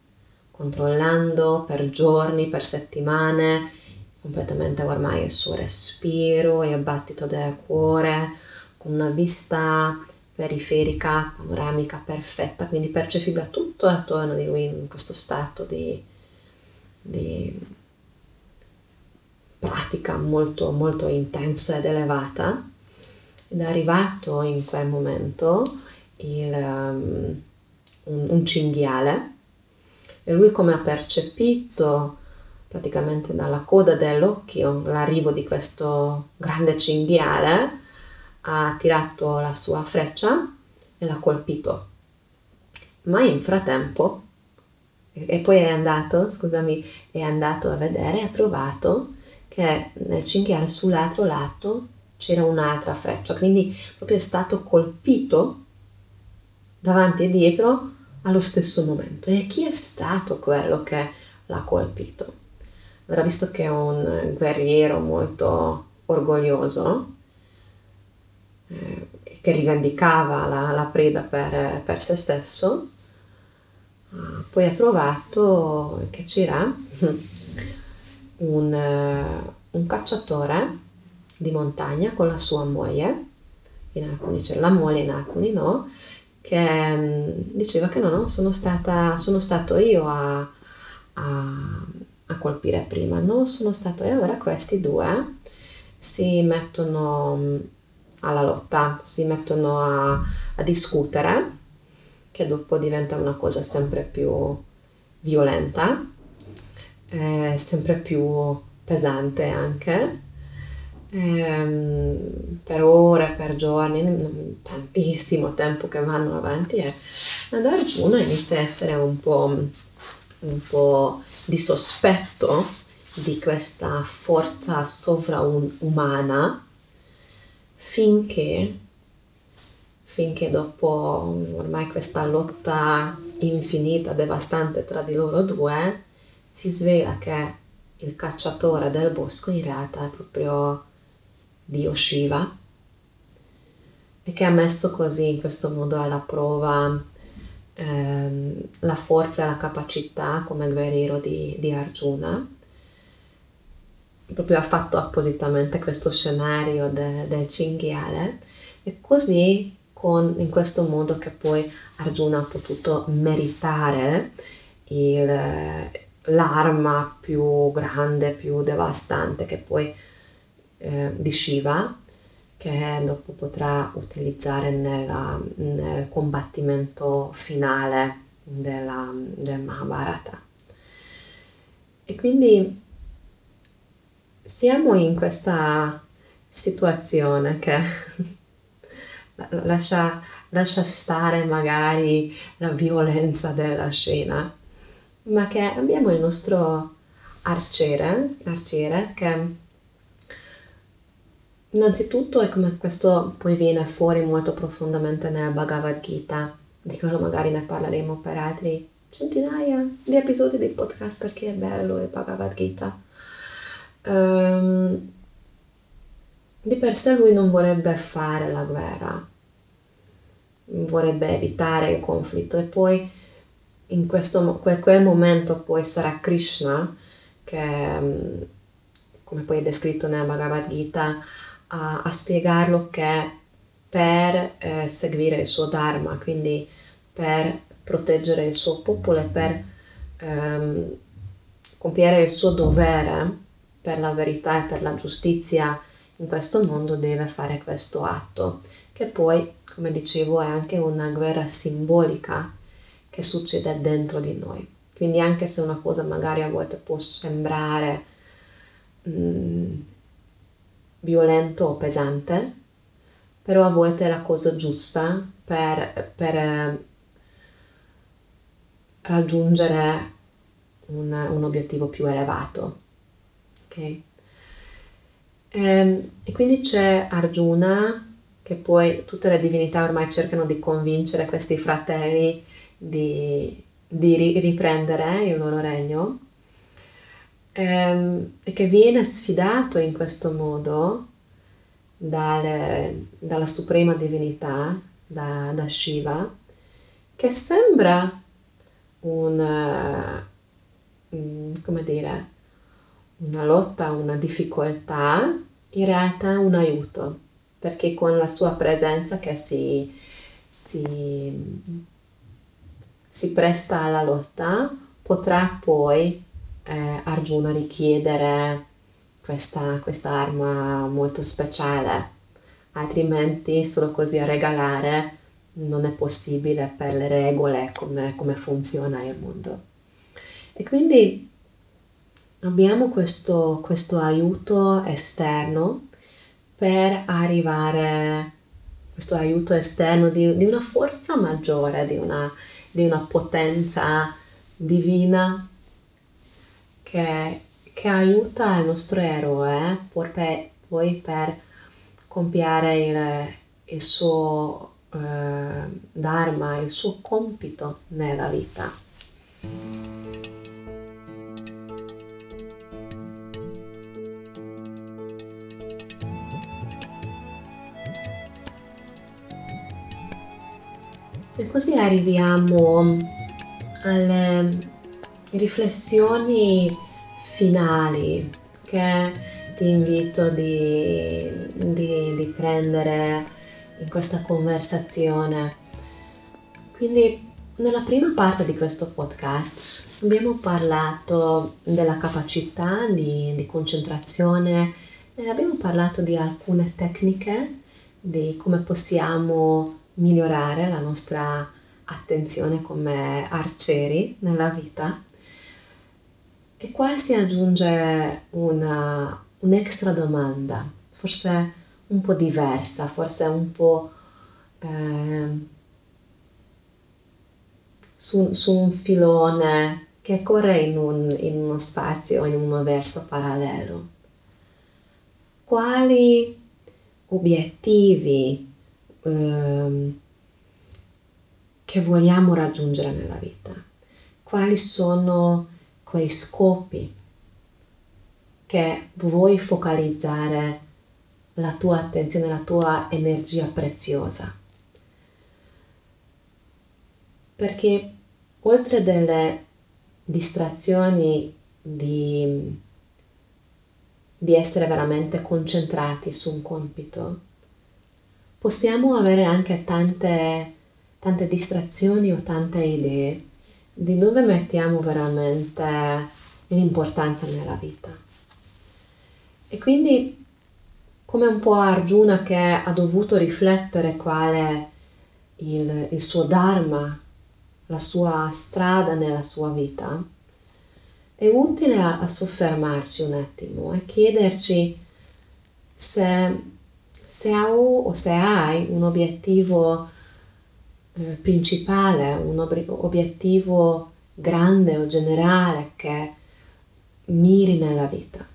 controllando 0.51 1.65
per 1.67 1.91
giorni, 1.91 2.49
per 2.49 2.65
settimane, 2.65 3.73
completamente 4.21 4.83
ormai 4.83 5.25
il 5.25 5.31
suo 5.31 5.55
respiro 5.55 6.63
il 6.63 6.77
battito 6.79 7.27
del 7.27 7.57
cuore, 7.67 8.33
con 8.77 8.93
una 8.93 9.11
vista 9.11 9.99
periferica, 10.35 11.35
panoramica 11.37 12.03
perfetta, 12.03 12.67
quindi 12.67 12.89
percepiva 12.89 13.45
tutto 13.45 13.87
attorno 13.87 14.35
di 14.35 14.47
lui 14.47 14.65
in 14.65 14.89
questo 14.89 15.13
stato 15.13 15.65
di, 15.65 16.03
di 17.03 17.59
pratica 19.59 20.17
molto, 20.17 20.71
molto 20.71 21.09
intensa 21.09 21.77
ed 21.77 21.85
elevata. 21.85 22.69
Ed 23.53 23.61
è 23.61 23.65
arrivato 23.65 24.43
in 24.43 24.65
quel 24.65 24.87
momento 24.87 25.77
il, 26.19 26.53
um, 26.53 27.43
un, 28.05 28.27
un 28.31 28.47
cinghiale 28.47 29.33
e 30.23 30.33
lui 30.33 30.53
come 30.53 30.73
ha 30.73 30.79
percepito 30.79 32.19
praticamente 32.69 33.35
dalla 33.35 33.59
coda 33.59 33.97
dell'occhio 33.97 34.83
l'arrivo 34.85 35.33
di 35.33 35.45
questo 35.45 36.29
grande 36.37 36.79
cinghiale 36.79 37.79
ha 38.43 38.77
tirato 38.79 39.41
la 39.41 39.53
sua 39.53 39.83
freccia 39.83 40.55
e 40.97 41.05
l'ha 41.05 41.17
colpito. 41.17 41.89
Ma 43.03 43.23
in 43.23 43.41
frattempo 43.41 44.23
e 45.13 45.39
poi 45.41 45.57
è 45.57 45.71
andato 45.71 46.31
scusami 46.31 46.85
è 47.11 47.21
andato 47.21 47.69
a 47.69 47.75
vedere 47.75 48.23
ha 48.23 48.29
trovato 48.29 49.15
che 49.49 49.91
nel 49.95 50.25
cinghiale 50.25 50.69
sull'altro 50.69 51.25
lato 51.25 51.89
c'era 52.21 52.45
un'altra 52.45 52.93
freccia 52.93 53.35
quindi 53.35 53.75
proprio 53.97 54.19
è 54.19 54.21
stato 54.21 54.63
colpito 54.63 55.65
davanti 56.81 57.25
e 57.25 57.29
dietro 57.31 57.93
allo 58.23 58.41
stesso 58.41 58.85
momento. 58.85 59.31
E 59.31 59.47
chi 59.47 59.67
è 59.67 59.73
stato 59.73 60.39
quello 60.39 60.83
che 60.83 61.11
l'ha 61.47 61.61
colpito? 61.61 62.35
Allora, 63.07 63.23
visto 63.25 63.51
che 63.51 63.65
è 63.65 63.69
un 63.69 64.35
guerriero 64.37 64.99
molto 65.01 65.87
orgoglioso, 66.07 67.15
eh, 68.69 69.09
che 69.41 69.53
rivendicava 69.53 70.47
la, 70.47 70.71
la 70.73 70.85
preda 70.85 71.23
per, 71.23 71.83
per, 71.83 72.03
se 72.03 72.15
stesso, 72.15 72.91
eh, 74.13 74.17
poi 74.51 74.67
ha 74.67 74.71
trovato, 74.71 76.07
che 76.11 76.25
c'era, 76.25 76.73
un, 78.39 78.73
eh, 78.73 79.53
un 79.71 79.87
cacciatore 79.87 80.79
di 81.41 81.53
montagna 81.53 82.13
con 82.13 82.27
la 82.27 82.37
sua 82.37 82.65
moglie, 82.65 83.25
in 83.93 84.05
alcuni 84.05 84.43
c'era 84.43 84.61
la 84.61 84.69
moglie, 84.69 85.01
in 85.01 85.11
alcuni 85.11 85.53
no, 85.53 85.89
che 86.43 86.97
mm, 86.97 87.31
diceva 87.55 87.89
che 87.89 87.99
no, 87.99 88.11
no, 88.11 88.27
sono, 88.29 88.53
stata, 88.53 89.17
sono 89.17 89.41
stato 89.41 89.79
io 89.79 90.07
a, 90.07 90.41
a, 91.15 91.87
a 92.27 92.37
colpire 92.37 92.85
prima, 92.87 93.21
non 93.21 93.47
sono 93.47 93.73
stato 93.73 94.05
io. 94.05 94.13
Allora 94.13 94.37
questi 94.37 94.81
due 94.81 95.37
si 95.97 96.43
mettono 96.43 97.37
mm, 97.37 97.57
alla 98.21 98.43
lotta, 98.43 99.01
si 99.03 99.25
mettono 99.25 99.81
a, 99.81 100.21
a 100.57 100.63
discutere, 100.63 101.57
che 102.31 102.47
dopo 102.47 102.77
diventa 102.77 103.17
una 103.17 103.33
cosa 103.33 103.63
sempre 103.63 104.03
più 104.03 104.63
violenta, 105.21 106.05
eh, 107.09 107.55
sempre 107.57 107.95
più 107.95 108.61
pesante 108.85 109.49
anche 109.49 110.29
ehm, 111.11 112.61
per 112.65 112.83
ore, 112.83 113.35
per 113.37 113.57
giorni, 113.57 114.61
tantissimo 114.63 115.55
tempo 115.55 115.89
che 115.89 116.01
vanno 116.01 116.37
avanti 116.37 116.77
e 116.77 116.93
ad 117.51 117.67
Arjuna 117.67 118.21
inizia 118.21 118.59
a 118.59 118.63
essere 118.63 118.95
un 118.95 119.19
po', 119.19 119.59
un 120.41 120.61
po' 120.69 121.23
di 121.45 121.59
sospetto 121.59 122.65
di 123.15 123.39
questa 123.41 124.03
forza 124.05 124.85
sovraumana 124.85 126.65
finché, 127.75 128.79
finché 130.05 130.51
dopo 130.51 131.37
ormai 131.57 131.89
questa 131.89 132.25
lotta 132.25 133.19
infinita, 133.41 134.13
devastante 134.13 134.85
tra 134.85 135.03
di 135.03 135.15
loro 135.15 135.43
due, 135.43 136.05
si 136.47 136.71
svela 136.71 137.17
che 137.19 137.55
il 137.99 138.15
cacciatore 138.15 138.91
del 138.91 139.11
bosco 139.11 139.51
in 139.51 139.63
realtà 139.63 140.07
è 140.07 140.09
proprio 140.09 140.85
Dio 141.71 141.95
Shiva 141.95 142.57
e 144.25 144.33
che 144.33 144.45
ha 144.45 144.51
messo 144.51 144.91
così 144.91 145.29
in 145.29 145.41
questo 145.41 145.71
modo 145.71 146.01
alla 146.01 146.19
prova 146.19 147.01
ehm, 147.75 148.61
la 148.81 148.95
forza 148.97 149.45
e 149.45 149.47
la 149.47 149.57
capacità 149.57 150.43
come 150.45 150.69
guerriero 150.69 151.19
di, 151.19 151.57
di 151.61 151.71
Arjuna. 151.71 152.57
Proprio 154.35 154.59
ha 154.59 154.63
fatto 154.63 154.97
appositamente 154.97 155.79
questo 155.79 156.11
scenario 156.11 156.89
de, 156.89 157.27
del 157.29 157.47
cinghiale 157.47 158.41
e 158.83 158.99
così 159.01 159.77
con, 159.93 160.35
in 160.39 160.51
questo 160.51 160.83
modo 160.85 161.19
che 161.19 161.31
poi 161.31 161.71
Arjuna 161.97 162.39
ha 162.39 162.49
potuto 162.51 163.05
meritare 163.09 164.33
il, 164.87 165.91
l'arma 166.25 167.17
più 167.21 167.71
grande, 167.73 168.33
più 168.33 168.63
devastante 168.63 169.47
che 169.47 169.59
poi 169.59 169.95
eh, 170.81 171.13
di 171.15 171.31
Shiva 171.31 171.99
che 172.57 173.01
dopo 173.05 173.33
potrà 173.33 173.91
utilizzare 173.95 174.71
nella, 174.71 175.41
nel 175.55 176.11
combattimento 176.11 177.33
finale 177.33 178.17
della, 178.43 179.11
del 179.15 179.61
Mahabharata. 179.61 180.39
E 182.05 182.15
quindi 182.17 182.83
siamo 184.43 184.95
in 184.95 185.15
questa 185.15 186.05
situazione 186.51 187.59
che 187.59 187.79
lascia, 189.63 190.21
lascia 190.51 190.85
stare 190.85 191.45
magari 191.45 192.37
la 192.59 192.73
violenza 192.73 193.53
della 193.53 193.89
scena, 193.89 194.55
ma 195.23 195.49
che 195.49 195.63
abbiamo 195.63 196.11
il 196.11 196.21
nostro 196.21 196.97
arciere, 197.43 198.37
arciere 198.45 199.13
che 199.15 199.69
Innanzitutto 201.73 202.41
è 202.41 202.49
come 202.49 202.77
questo 202.79 203.37
poi 203.39 203.55
viene 203.55 203.85
fuori 203.85 204.25
molto 204.25 204.55
profondamente 204.55 205.31
nella 205.31 205.51
Bhagavad 205.51 206.01
Gita, 206.01 206.57
di 206.83 206.99
quello 206.99 207.21
magari 207.21 207.51
ne 207.51 207.61
parleremo 207.61 208.17
per 208.17 208.39
altri 208.39 208.89
centinaia 209.09 209.89
di 210.03 210.17
episodi 210.17 210.59
di 210.59 210.67
podcast 210.67 211.21
perché 211.23 211.51
è 211.51 211.53
bello 211.53 211.99
il 211.99 212.09
Bhagavad 212.09 212.55
Gita. 212.55 212.99
Um, 214.05 215.13
di 216.63 216.75
per 216.75 216.97
sé 216.97 217.17
lui 217.17 217.33
non 217.33 217.53
vorrebbe 217.53 217.95
fare 217.95 218.51
la 218.51 218.65
guerra, 218.65 219.29
vorrebbe 220.65 221.37
evitare 221.37 221.93
il 221.93 222.01
conflitto 222.01 222.59
e 222.59 222.63
poi 222.65 223.09
in 223.87 224.07
questo, 224.09 224.59
quel 224.59 225.03
momento 225.05 225.61
poi 225.61 225.85
sarà 225.85 226.19
Krishna 226.21 226.97
che, 227.45 228.49
come 229.23 229.43
poi 229.43 229.59
è 229.59 229.63
descritto 229.63 230.09
nella 230.09 230.25
Bhagavad 230.25 230.69
Gita, 230.69 231.23
a, 231.71 232.03
a 232.03 232.13
spiegarlo 232.13 232.89
che 232.91 233.39
per 233.89 234.55
eh, 234.59 234.89
seguire 234.89 235.41
il 235.41 235.47
suo 235.47 235.67
Dharma, 235.67 236.17
quindi 236.19 236.67
per 237.13 237.59
proteggere 237.83 238.47
il 238.47 238.55
suo 238.55 238.83
popolo 238.83 239.19
e 239.19 239.25
per 239.25 239.65
ehm, 240.19 240.97
compiere 241.79 242.23
il 242.23 242.31
suo 242.31 242.53
dovere 242.53 243.39
per 243.81 243.99
la 243.99 244.13
verità 244.13 244.65
e 244.65 244.69
per 244.69 244.83
la 244.83 244.95
giustizia 244.95 245.81
in 246.17 246.29
questo 246.29 246.63
mondo 246.65 246.97
deve 246.97 247.27
fare 247.27 247.61
questo 247.65 248.05
atto, 248.05 248.63
che 248.93 249.07
poi, 249.07 249.55
come 249.75 249.91
dicevo, 249.91 250.41
è 250.41 250.47
anche 250.47 250.77
una 250.77 251.09
guerra 251.11 251.49
simbolica 251.49 252.53
che 253.09 253.23
succede 253.23 253.81
dentro 253.81 254.21
di 254.21 254.37
noi. 254.37 254.67
Quindi 254.95 255.19
anche 255.19 255.47
se 255.47 255.63
una 255.63 255.81
cosa 255.83 256.03
magari 256.03 256.43
a 256.43 256.51
volte 256.51 256.77
può 256.77 256.99
sembrare 256.99 258.05
mh, 259.03 259.11
mm, 259.11 259.81
violento 261.01 261.65
o 261.65 261.77
pesante, 261.77 262.53
però 263.43 263.65
a 263.65 263.71
volte 263.71 264.05
è 264.05 264.09
la 264.09 264.21
cosa 264.21 264.57
giusta 264.57 265.27
per, 265.45 266.13
per 266.15 266.35
eh, 266.37 266.85
raggiungere 269.03 270.13
un, 270.87 271.13
un, 271.13 271.45
obiettivo 271.45 271.87
più 271.87 272.07
elevato. 272.07 272.81
Okay? 273.67 274.03
E, 275.49 275.63
ehm, 275.63 276.11
e 276.25 276.33
quindi 276.33 276.61
c'è 276.61 277.09
Arjuna, 277.11 278.07
che 278.43 278.55
poi 278.57 279.05
tutte 279.05 279.29
le 279.29 279.41
divinità 279.41 279.85
ormai 279.85 280.11
cercano 280.11 280.45
di 280.45 280.59
convincere 280.59 281.27
questi 281.27 281.57
fratelli 281.57 282.45
di, 282.77 283.63
di 283.87 284.39
riprendere 284.41 285.25
il 285.25 285.39
loro 285.39 285.61
regno 285.61 286.19
ehm, 287.61 288.33
e 288.43 288.53
che 288.53 288.67
viene 288.67 289.05
sfidato 289.05 289.79
in 289.79 289.93
questo 289.93 290.33
modo 290.33 291.07
dalle, 291.97 293.09
dalla 293.19 293.47
suprema 293.47 293.95
divinità, 293.95 294.81
da, 295.07 295.53
da, 295.55 295.69
Shiva, 295.69 296.33
che 297.17 297.35
sembra 297.35 298.23
una, 299.01 300.27
mm, 301.15 301.55
come 301.63 301.85
dire, 301.85 302.29
una 303.19 303.45
lotta, 303.45 303.91
una 303.93 304.17
difficoltà, 304.17 305.39
in 305.71 305.85
realtà 305.85 306.39
un 306.39 306.55
aiuto, 306.55 307.19
perché 307.59 307.93
con 307.95 308.17
la 308.17 308.29
sua 308.29 308.53
presenza 308.53 309.19
che 309.19 309.37
si, 309.37 309.95
si, 310.49 311.61
si 313.11 313.33
presta 313.33 313.83
alla 313.83 314.03
lotta 314.03 314.75
potrà 315.03 315.59
poi 315.63 316.29
eh, 316.65 317.01
Arjuna 317.05 317.53
richiedere 317.53 318.67
questa, 319.21 319.79
questa 319.83 320.11
arma 320.11 320.87
molto 320.87 321.23
speciale, 321.23 322.09
altrimenti 322.73 323.65
solo 323.67 323.91
così 323.91 324.19
a 324.19 324.25
regalare 324.25 325.19
non 325.53 325.85
è 325.85 325.91
possibile 325.91 326.73
per 326.77 326.95
le 326.95 327.09
regole 327.09 327.73
come, 327.75 328.15
come 328.17 328.35
funziona 328.35 329.03
il 329.03 329.17
mondo. 329.19 329.69
E 330.53 330.63
quindi 330.65 331.29
abbiamo 332.41 332.89
questo, 332.91 333.61
questo 333.63 333.99
aiuto 333.99 334.85
esterno 334.85 335.89
per 336.57 337.03
arrivare, 337.07 338.33
questo 338.93 339.15
aiuto 339.15 339.55
esterno 339.55 340.09
di, 340.09 340.37
di 340.37 340.45
una 340.45 340.61
forza 340.61 341.17
maggiore, 341.17 341.87
di 341.87 341.97
una, 341.97 342.31
di 342.71 342.85
una 342.85 343.07
potenza 343.09 344.15
divina 344.57 345.50
che, 346.91 347.41
che 347.73 347.89
aiuta 347.89 348.57
il 348.59 348.67
nostro 348.67 349.01
eroe 349.01 349.73
eh, 349.73 350.09
per, 350.09 350.51
poi 350.67 350.95
per 350.97 351.39
compiere 352.09 352.79
il, 352.79 353.75
il 353.77 353.81
suo 353.81 354.73
eh, 354.93 354.99
dharma, 355.93 356.57
il 356.59 356.69
suo 356.69 356.99
compito 357.01 357.81
nella 357.89 358.29
vita. 358.29 358.73
E 371.37 371.47
così 371.47 371.79
arriviamo 371.79 372.97
alle 373.85 374.79
riflessioni 375.31 376.77
finali 377.35 378.31
che 378.65 379.13
ti 379.57 379.69
invito 379.69 380.31
di, 380.31 381.31
di, 381.55 382.15
di 382.17 382.35
prendere 382.37 383.27
in 383.81 383.89
questa 383.89 384.23
conversazione. 384.23 385.57
Quindi 386.77 387.29
nella 387.57 387.83
prima 387.83 388.13
parte 388.15 388.45
di 388.45 388.57
questo 388.57 388.93
podcast 388.95 390.03
abbiamo 390.03 390.39
parlato 390.39 391.57
della 391.63 391.99
capacità 391.99 392.89
di, 392.91 393.35
di 393.37 393.47
concentrazione 393.47 394.73
e 395.15 395.29
abbiamo 395.29 395.57
parlato 395.57 396.01
di 396.01 396.17
alcune 396.17 396.73
tecniche 396.75 397.61
di 398.01 398.37
come 398.39 398.59
possiamo 398.59 399.79
migliorare 399.95 400.71
la 400.71 400.81
nostra 400.81 401.47
attenzione 401.85 402.63
come 402.63 403.29
arcieri 403.29 404.17
nella 404.21 404.49
vita. 404.49 405.03
E 406.63 406.73
qua 406.73 406.95
si 406.99 407.15
aggiunge 407.15 408.25
una, 408.33 409.25
un'extra 409.39 409.93
domanda, 409.93 410.71
forse 410.91 411.55
un 411.87 412.03
po' 412.03 412.13
diversa, 412.13 412.87
forse 412.87 413.25
un 413.25 413.51
po' 413.51 413.91
eh, 414.59 415.29
su, 417.97 418.35
su, 418.35 418.53
un 418.55 418.73
filone 418.73 419.87
che 420.03 420.23
corre 420.23 420.59
in, 420.59 420.77
un, 420.77 421.17
in 421.19 421.37
uno 421.37 421.59
spazio, 421.59 422.27
in 422.27 422.35
un 422.35 422.63
verso 422.63 423.07
parallelo. 423.09 423.89
Quali 425.45 426.39
obiettivi 427.07 428.53
eh, 429.01 429.95
che 431.65 431.81
vogliamo 431.81 432.35
raggiungere 432.35 432.91
nella 432.91 433.17
vita? 433.17 433.51
Quali 434.23 434.59
sono 434.59 435.59
quei 435.91 436.09
scopi 436.09 436.95
che 438.47 438.91
vuoi 438.95 439.41
focalizzare 439.41 440.61
la 441.35 441.53
tua 441.55 441.81
attenzione, 441.81 442.29
la 442.29 442.39
tua 442.39 442.87
energia 442.93 443.47
preziosa? 443.47 444.33
Perché 447.35 447.95
oltre 448.43 448.85
delle 448.85 449.45
distrazioni 450.05 451.35
di, 451.61 452.61
di 454.17 454.35
essere 454.37 454.67
veramente 454.69 455.23
concentrati 455.23 456.13
su 456.13 456.33
un 456.35 456.43
compito, 456.43 457.21
possiamo 458.39 458.95
avere 458.95 459.25
anche 459.25 459.65
tante, 459.65 460.55
tante 461.01 461.27
distrazioni 461.27 462.13
o 462.13 462.23
tante 462.23 462.63
idee 462.63 463.29
di 463.73 463.99
dove 463.99 464.23
mettiamo 464.23 464.81
veramente 464.81 466.09
l'importanza 466.49 467.27
nella 467.27 467.55
vita. 467.55 467.89
E 469.49 469.59
quindi 469.59 470.25
come 471.05 471.27
un 471.27 471.41
po' 471.41 471.55
Arjuna 471.55 472.23
che 472.23 472.37
ha 472.37 472.73
dovuto 472.73 473.17
riflettere 473.17 473.97
qual 473.97 474.35
è 474.35 474.69
il, 475.37 475.89
il 475.91 476.01
suo 476.01 476.25
dharma, 476.25 476.99
la 477.67 477.79
sua 477.79 478.31
strada 478.33 478.95
nella 478.95 479.23
sua 479.23 479.53
vita, 479.53 480.03
è 481.15 481.27
utile 481.27 481.77
a, 481.77 482.01
a 482.01 482.07
soffermarci 482.07 483.03
un 483.03 483.15
attimo 483.15 483.73
e 483.73 483.85
chiederci 483.85 484.79
se 485.75 486.59
se 487.11 487.35
ho 487.35 487.83
o 487.83 487.93
se 487.93 488.13
hai 488.13 488.67
un 488.71 488.85
obiettivo 488.85 489.91
eh, 490.95 491.19
principale, 491.21 492.15
un 492.15 492.39
ob- 492.39 492.65
obiettivo 492.69 493.93
grande 494.15 494.77
o 494.77 494.87
generale 494.87 495.73
che 495.77 496.13
miri 497.07 497.59
nella 497.59 497.87
vita. 497.87 498.27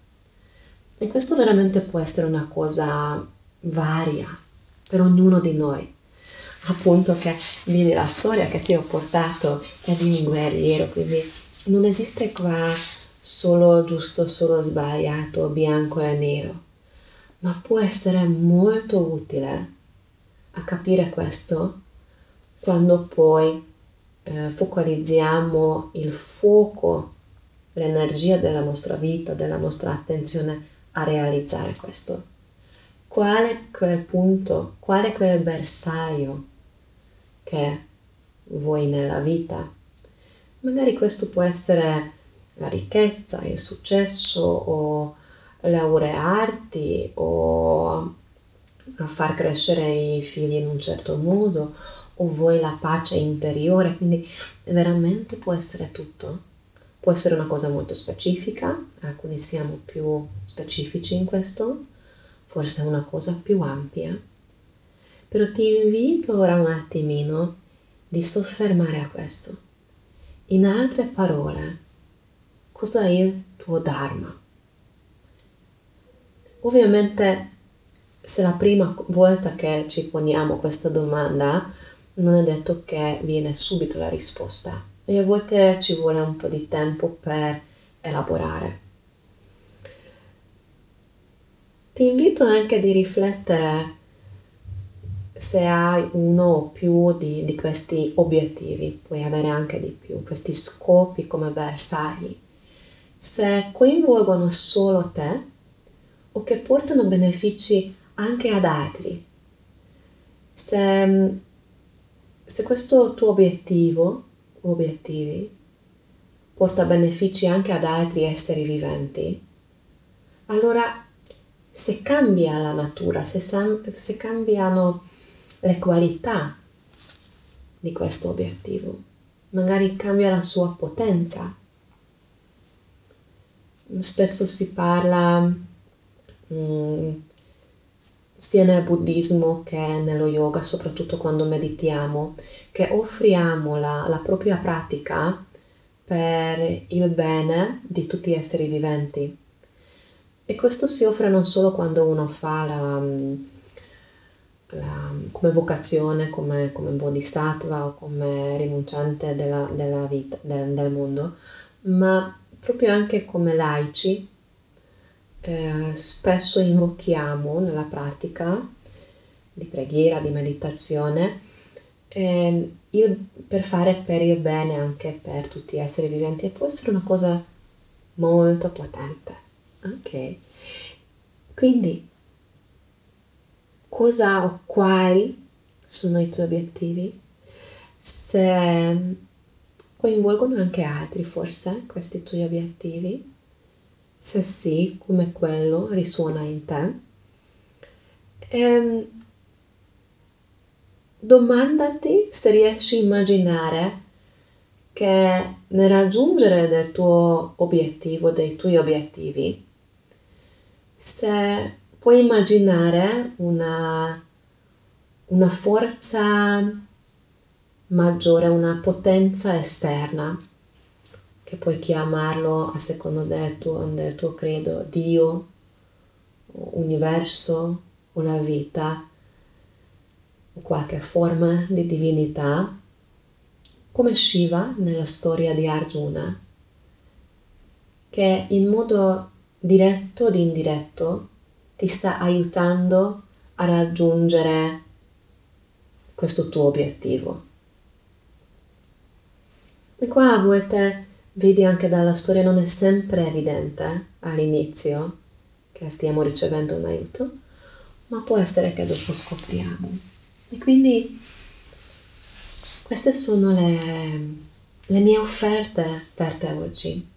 E 0.98 1.08
questo 1.08 1.36
veramente 1.36 1.82
può 1.82 2.00
essere 2.00 2.28
una 2.28 2.50
cosa 2.52 3.26
varia 3.62 4.28
per 4.88 5.02
ognuno 5.02 5.40
di 5.40 5.54
noi. 5.54 5.94
Appunto 6.68 7.16
che 7.18 7.36
vedi 7.66 7.94
la 7.94 8.08
storia 8.08 8.48
che 8.48 8.62
ti 8.62 8.74
ho 8.74 8.82
portato 8.82 9.64
è 9.84 9.94
di 9.94 10.10
un 10.10 10.24
guerriero, 10.24 10.90
quindi 10.90 11.22
non 11.66 11.86
esiste 11.86 12.32
qua 12.32 12.72
solo 13.20 13.84
giusto, 13.84 14.28
solo 14.28 14.62
sbagliato, 14.62 15.50
bianco 15.50 16.00
e 16.00 16.14
nero 16.14 16.64
ma 17.46 17.62
può 17.62 17.80
essere 17.80 18.24
molto 18.28 19.14
utile 19.14 19.74
a 20.52 20.64
capire 20.64 21.10
questo 21.10 21.82
quando 22.66 23.04
poi 23.04 23.64
eh, 24.24 24.50
focalizziamo 24.50 25.92
il 25.94 26.12
fuoco, 26.12 27.14
l'energia 27.74 28.38
della 28.38 28.62
nostra 28.62 28.96
vita, 28.96 29.36
della 29.36 29.58
nostra 29.58 29.92
attenzione 29.92 30.66
a 30.94 31.04
realizzare 31.04 31.76
questo. 31.80 32.24
Qual 33.08 33.46
è 33.46 33.70
quel 33.70 34.00
punto, 34.00 34.78
qual 34.80 35.06
è 35.06 35.14
quel 35.14 35.42
bersaglio 35.42 36.44
che 37.44 37.80
vuoi 38.46 38.88
nella 38.88 39.20
vita? 39.20 39.72
Magari 40.62 40.96
questo 40.96 41.30
può 41.30 41.44
essere 41.44 42.14
la 42.56 42.68
ricchezza, 42.68 43.44
il 43.44 43.60
successo 43.60 44.42
o 44.42 45.16
laurearti 45.60 47.12
o 47.14 48.16
far 49.06 49.36
crescere 49.36 49.88
i 49.88 50.24
figli 50.24 50.56
in 50.56 50.68
un 50.68 50.80
certo 50.80 51.16
modo 51.16 51.76
o 52.16 52.28
vuoi 52.28 52.60
la 52.60 52.78
pace 52.80 53.16
interiore, 53.16 53.96
quindi 53.96 54.28
veramente 54.64 55.36
può 55.36 55.54
essere 55.54 55.92
tutto. 55.92 56.54
Può 57.00 57.12
essere 57.12 57.36
una 57.36 57.46
cosa 57.46 57.70
molto 57.70 57.94
specifica, 57.94 58.84
alcuni 59.02 59.40
siamo 59.40 59.80
più 59.86 60.26
specifici 60.46 61.16
in 61.16 61.26
questo, 61.26 61.86
forse 62.48 62.82
una 62.82 63.04
cosa 63.04 63.40
più 63.44 63.62
ampia. 63.62 64.20
Però 65.28 65.52
ti 65.52 65.84
invito 65.84 66.38
ora 66.38 66.56
un 66.56 66.68
attimino 66.68 67.58
di 68.08 68.24
soffermare 68.24 69.02
a 69.02 69.10
questo. 69.10 69.58
In 70.48 70.66
altre 70.66 71.04
parole, 71.04 71.78
cos'è 72.72 73.08
il 73.08 73.44
tuo 73.58 73.80
Dharma? 73.80 74.34
Ovviamente 76.62 77.50
se 78.22 78.42
la 78.42 78.52
prima 78.52 78.96
volta 79.08 79.54
che 79.54 79.86
ci 79.88 80.10
poniamo 80.10 80.58
questa 80.58 80.90
domanda 80.90 81.72
non 82.16 82.36
è 82.36 82.44
detto 82.44 82.84
che 82.86 83.20
viene 83.24 83.54
subito 83.54 83.98
la 83.98 84.10
risposta 84.10 84.84
e 85.04 85.18
a 85.20 85.24
volte 85.24 85.80
ci 85.82 85.96
vuole 85.96 86.20
un 86.20 86.36
po' 86.36 86.48
di 86.48 86.68
tempo 86.68 87.18
per 87.20 87.62
elaborare. 88.02 88.80
Ti 91.94 92.06
invito 92.06 92.44
anche 92.44 92.80
di 92.80 92.92
riflettere 92.92 93.94
se 95.38 95.66
hai 95.66 96.10
uno 96.14 96.44
o 96.44 96.62
più 96.70 97.18
di, 97.18 97.44
di 97.46 97.56
questi 97.56 98.14
obiettivi, 98.16 99.00
puoi 99.06 99.24
avere 99.24 99.50
anche 99.50 99.80
di 99.80 99.90
più, 99.90 100.24
questi 100.24 100.54
scopi 100.54 101.28
come 101.28 101.50
bersagli, 101.50 102.38
se 103.18 103.70
coinvolgono 103.72 104.50
solo 104.50 105.12
te 105.14 105.44
o 106.32 106.44
che 106.44 106.58
portano 106.58 107.06
benefici 107.06 107.94
anche 108.16 108.50
ad 108.50 108.66
altri. 108.66 109.24
Se, 110.54 111.40
se 112.56 112.64
questo 112.64 113.16
tuo 113.16 113.32
obiettivo 113.32 114.24
o 114.62 114.72
obiettivi 114.72 115.54
porta 116.54 116.86
benefici 116.86 117.48
anche 117.48 117.74
ad 117.74 117.84
altri 117.84 118.24
esseri 118.24 118.64
viventi, 118.64 119.46
allora 120.46 121.06
se 121.70 122.02
cambia 122.02 122.58
la 122.60 122.72
natura, 122.72 123.26
se, 123.26 123.42
se 123.42 124.16
cambiano 124.16 125.04
le 125.60 125.80
qualità 125.80 126.58
di 127.78 127.92
questo 127.92 128.30
obiettivo, 128.30 129.02
magari 129.50 129.98
cambia 129.98 130.30
la 130.30 130.42
sua 130.42 130.78
potenza. 130.78 131.54
Spesso 133.98 134.46
si 134.46 134.72
parla 134.72 135.54
mm, 136.54 137.12
sia 138.38 138.64
nel 138.64 138.84
buddismo 138.84 139.64
che 139.64 139.78
nello 139.78 140.28
yoga, 140.28 140.64
soprattutto 140.64 141.18
quando 141.18 141.46
meditiamo, 141.46 142.36
che 142.72 142.90
offriamo 142.92 143.78
la, 143.78 144.06
la 144.08 144.18
propria 144.18 144.58
pratica 144.58 145.44
per 146.04 146.84
il 146.90 147.10
bene 147.10 147.82
di 147.84 148.06
tutti 148.06 148.32
gli 148.32 148.36
esseri 148.36 148.68
viventi. 148.68 149.38
E 150.48 150.56
questo 150.56 150.86
si 150.86 151.06
offre 151.06 151.30
non 151.30 151.46
solo 151.46 151.72
quando 151.72 152.08
uno 152.08 152.28
fa 152.28 152.66
la, 152.66 153.04
la, 154.78 155.12
come 155.32 155.52
vocazione, 155.52 156.30
come, 156.30 156.72
come 156.72 156.92
bodhisattva 156.92 157.86
o 157.86 157.94
come 157.96 158.58
rinunciante 158.58 159.36
della, 159.36 159.68
della 159.74 160.06
vita, 160.06 160.38
del, 160.42 160.76
del 160.76 160.92
mondo, 160.92 161.36
ma 161.82 162.38
proprio 162.60 162.92
anche 162.92 163.26
come 163.26 163.56
laici 163.56 164.28
eh, 165.48 165.96
spesso 165.96 166.60
invochiamo 166.60 167.60
nella 167.60 167.84
pratica 167.84 168.68
di 169.54 169.66
preghiera, 169.66 170.20
di 170.20 170.30
meditazione, 170.30 171.42
eh, 172.08 172.72
il, 172.90 173.28
per 173.48 173.64
fare 173.64 173.94
per 174.06 174.22
il 174.22 174.38
bene 174.40 174.76
anche 174.76 175.20
per 175.22 175.48
tutti 175.48 175.78
gli 175.78 175.80
esseri 175.80 176.08
viventi 176.08 176.46
e 176.46 176.50
può 176.50 176.68
essere 176.68 176.92
una 176.92 177.04
cosa 177.06 177.44
molto 178.16 178.70
potente. 178.72 179.36
Ok? 179.84 180.36
Quindi, 181.54 182.08
cosa 183.88 184.46
o 184.46 184.62
quali 184.66 185.48
sono 185.86 186.20
i 186.20 186.30
tuoi 186.30 186.46
obiettivi? 186.48 187.20
Se 188.00 189.16
coinvolgono 189.98 190.56
anche 190.58 190.84
altri 190.84 191.24
forse 191.24 191.84
questi 191.88 192.24
tuoi 192.24 192.44
obiettivi? 192.44 193.34
Se 194.26 194.42
sì, 194.42 194.98
come 194.98 195.32
quello 195.32 195.90
risuona 195.92 196.42
in 196.42 196.66
te? 196.66 196.94
E, 198.40 198.60
ehm, 198.60 199.06
domandati 201.20 202.30
se 202.32 202.50
riesci 202.50 202.98
a 202.98 203.02
immaginare 203.02 204.02
che 204.94 205.56
nel 205.68 205.90
raggiungere 205.90 206.68
del 206.68 206.92
tuo 206.92 207.54
obiettivo, 207.58 208.32
dei 208.32 208.56
tuoi 208.56 208.78
obiettivi, 208.78 209.64
se 210.98 211.78
puoi 212.00 212.22
immaginare 212.22 213.34
una, 213.36 214.26
una 215.26 215.50
forza 215.50 216.84
maggiore, 217.88 218.48
una 218.48 218.80
potenza 218.82 219.56
esterna, 219.56 220.36
che 221.46 221.58
puoi 221.58 221.78
chiamarlo 221.78 222.72
a 222.72 222.80
seconda 222.80 223.22
del 223.22 223.60
tuo, 223.60 223.86
del 223.86 224.16
tuo 224.16 224.34
credo, 224.34 224.84
Dio, 224.90 225.48
universo 226.48 227.82
o 228.12 228.22
la 228.24 228.40
vita, 228.40 229.08
qualche 230.64 231.00
forma 231.00 231.68
di 231.70 231.86
divinità, 231.86 232.76
come 233.92 234.16
Shiva 234.16 234.74
nella 234.78 235.06
storia 235.06 235.54
di 235.54 235.68
Arjuna, 235.68 236.42
che 238.10 238.46
in 238.50 238.68
modo 238.68 239.30
diretto 239.60 240.30
ed 240.30 240.36
indiretto 240.36 241.30
ti 241.76 241.86
sta 241.86 242.18
aiutando 242.18 243.22
a 243.56 243.66
raggiungere 243.66 244.82
questo 246.16 246.50
tuo 246.50 246.64
obiettivo. 246.64 247.44
E 249.98 250.08
qua 250.08 250.34
a 250.34 250.44
volte 250.44 251.05
vedi 251.38 251.64
anche 251.64 251.90
dalla 251.90 252.14
storia 252.14 252.44
non 252.44 252.58
è 252.58 252.66
sempre 252.66 253.28
evidente 253.28 254.06
all'inizio 254.20 255.18
che 255.72 255.90
stiamo 255.90 256.22
ricevendo 256.22 256.76
un 256.76 256.86
aiuto, 256.86 257.32
ma 258.08 258.22
può 258.22 258.38
essere 258.38 258.74
che 258.74 258.86
dopo 258.86 259.12
scopriamo. 259.12 259.98
E 260.50 260.58
quindi 260.58 261.20
queste 262.84 263.12
sono 263.12 263.52
le, 263.52 264.20
le 264.86 265.00
mie 265.00 265.18
offerte 265.18 266.06
per 266.14 266.36
te 266.36 266.48
oggi 266.52 267.08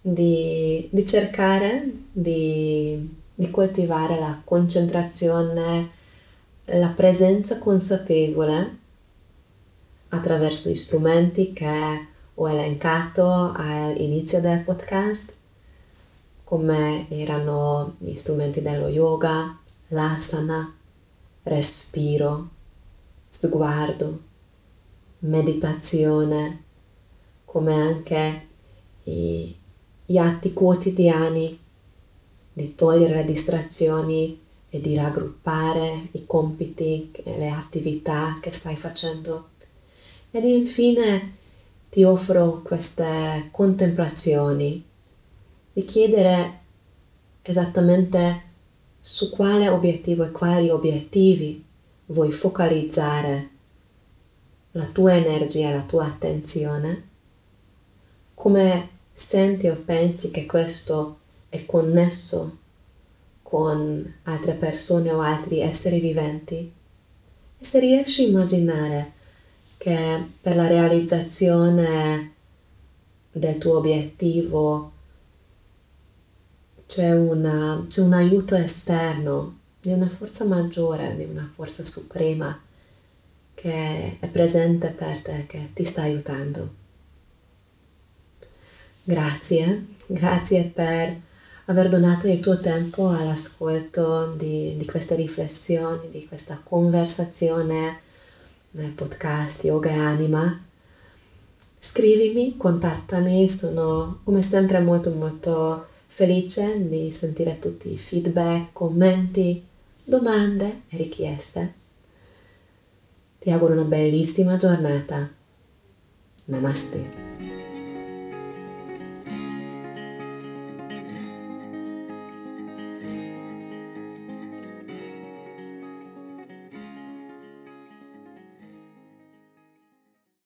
di, 0.00 0.88
di 0.90 1.06
cercare 1.06 1.88
di, 2.10 3.08
di 3.32 3.50
coltivare 3.50 4.18
la 4.18 4.40
concentrazione, 4.42 5.90
la 6.64 6.88
presenza 6.88 7.58
consapevole 7.58 8.80
attraverso 10.12 10.70
gli 10.70 10.76
strumenti 10.76 11.52
che 11.52 12.06
ho 12.34 12.48
elencato 12.48 13.52
all'inizio 13.54 14.40
del 14.40 14.62
podcast, 14.62 15.34
come 16.44 17.06
erano 17.10 17.96
gli 17.98 18.14
strumenti 18.16 18.62
dello 18.62 18.88
yoga, 18.88 19.58
l'asana, 19.88 20.74
respiro, 21.42 22.48
sguardo, 23.28 24.20
meditazione, 25.20 26.62
come 27.44 27.74
anche 27.74 28.46
i 29.04 29.56
gli 30.12 30.18
atti 30.18 30.52
quotidiani 30.52 31.58
di 32.52 32.74
togliere 32.74 33.14
le 33.14 33.24
distrazioni 33.24 34.38
e 34.68 34.80
di 34.80 34.94
raggruppare 34.94 36.08
i 36.12 36.26
compiti 36.26 37.10
e 37.12 37.38
le 37.38 37.48
attività 37.48 38.38
che 38.40 38.52
stai 38.52 38.76
facendo. 38.76 39.51
Ed 40.34 40.44
infine 40.44 41.34
ti 41.90 42.04
offro 42.04 42.62
queste 42.62 43.48
contemplazioni 43.50 44.82
di 45.74 45.84
chiedere 45.84 46.60
esattamente 47.42 48.42
su 48.98 49.28
quale 49.28 49.68
obiettivo 49.68 50.24
e 50.24 50.30
quali 50.30 50.70
obiettivi 50.70 51.62
vuoi 52.06 52.32
focalizzare 52.32 53.48
la 54.70 54.86
tua 54.86 55.16
energia, 55.16 55.70
la 55.70 55.82
tua 55.82 56.06
attenzione, 56.06 57.08
come 58.32 58.88
senti 59.12 59.68
o 59.68 59.76
pensi 59.84 60.30
che 60.30 60.46
questo 60.46 61.18
è 61.50 61.66
connesso 61.66 62.56
con 63.42 64.14
altre 64.22 64.54
persone 64.54 65.12
o 65.12 65.20
altri 65.20 65.60
esseri 65.60 66.00
viventi? 66.00 66.72
E 67.58 67.64
se 67.66 67.78
riesci 67.80 68.24
a 68.24 68.28
immaginare 68.28 69.20
che 69.82 70.24
per 70.40 70.54
la 70.54 70.68
realizzazione 70.68 72.34
del 73.32 73.58
tuo 73.58 73.78
obiettivo 73.78 74.92
c'è, 76.86 77.10
una, 77.10 77.84
c'è 77.88 78.00
un 78.00 78.12
aiuto 78.12 78.54
esterno 78.54 79.58
di 79.80 79.90
una 79.90 80.08
forza 80.08 80.44
maggiore, 80.44 81.16
di 81.16 81.24
una 81.24 81.50
forza 81.52 81.84
suprema 81.84 82.56
che 83.54 84.18
è 84.20 84.28
presente 84.28 84.86
per 84.90 85.20
te, 85.20 85.46
che 85.48 85.70
ti 85.74 85.84
sta 85.84 86.02
aiutando. 86.02 86.74
Grazie, 89.02 89.86
grazie 90.06 90.62
per 90.62 91.20
aver 91.64 91.88
donato 91.88 92.28
il 92.28 92.38
tuo 92.38 92.60
tempo 92.60 93.08
all'ascolto 93.08 94.32
di, 94.36 94.76
di 94.76 94.84
queste 94.84 95.16
riflessioni, 95.16 96.08
di 96.08 96.24
questa 96.28 96.60
conversazione 96.62 98.10
nel 98.72 98.90
podcast 98.90 99.64
Yoga 99.64 99.90
e 99.90 99.98
Anima. 99.98 100.64
Scrivimi, 101.78 102.56
contattami, 102.56 103.48
sono 103.48 104.20
come 104.24 104.42
sempre 104.42 104.80
molto 104.80 105.10
molto 105.10 105.86
felice 106.06 106.88
di 106.88 107.10
sentire 107.10 107.58
tutti 107.58 107.92
i 107.92 107.96
feedback, 107.96 108.72
commenti, 108.72 109.64
domande 110.04 110.82
e 110.88 110.96
richieste. 110.96 111.74
Ti 113.38 113.50
auguro 113.50 113.72
una 113.72 113.82
bellissima 113.82 114.56
giornata. 114.56 115.28
Namaste. 116.44 117.31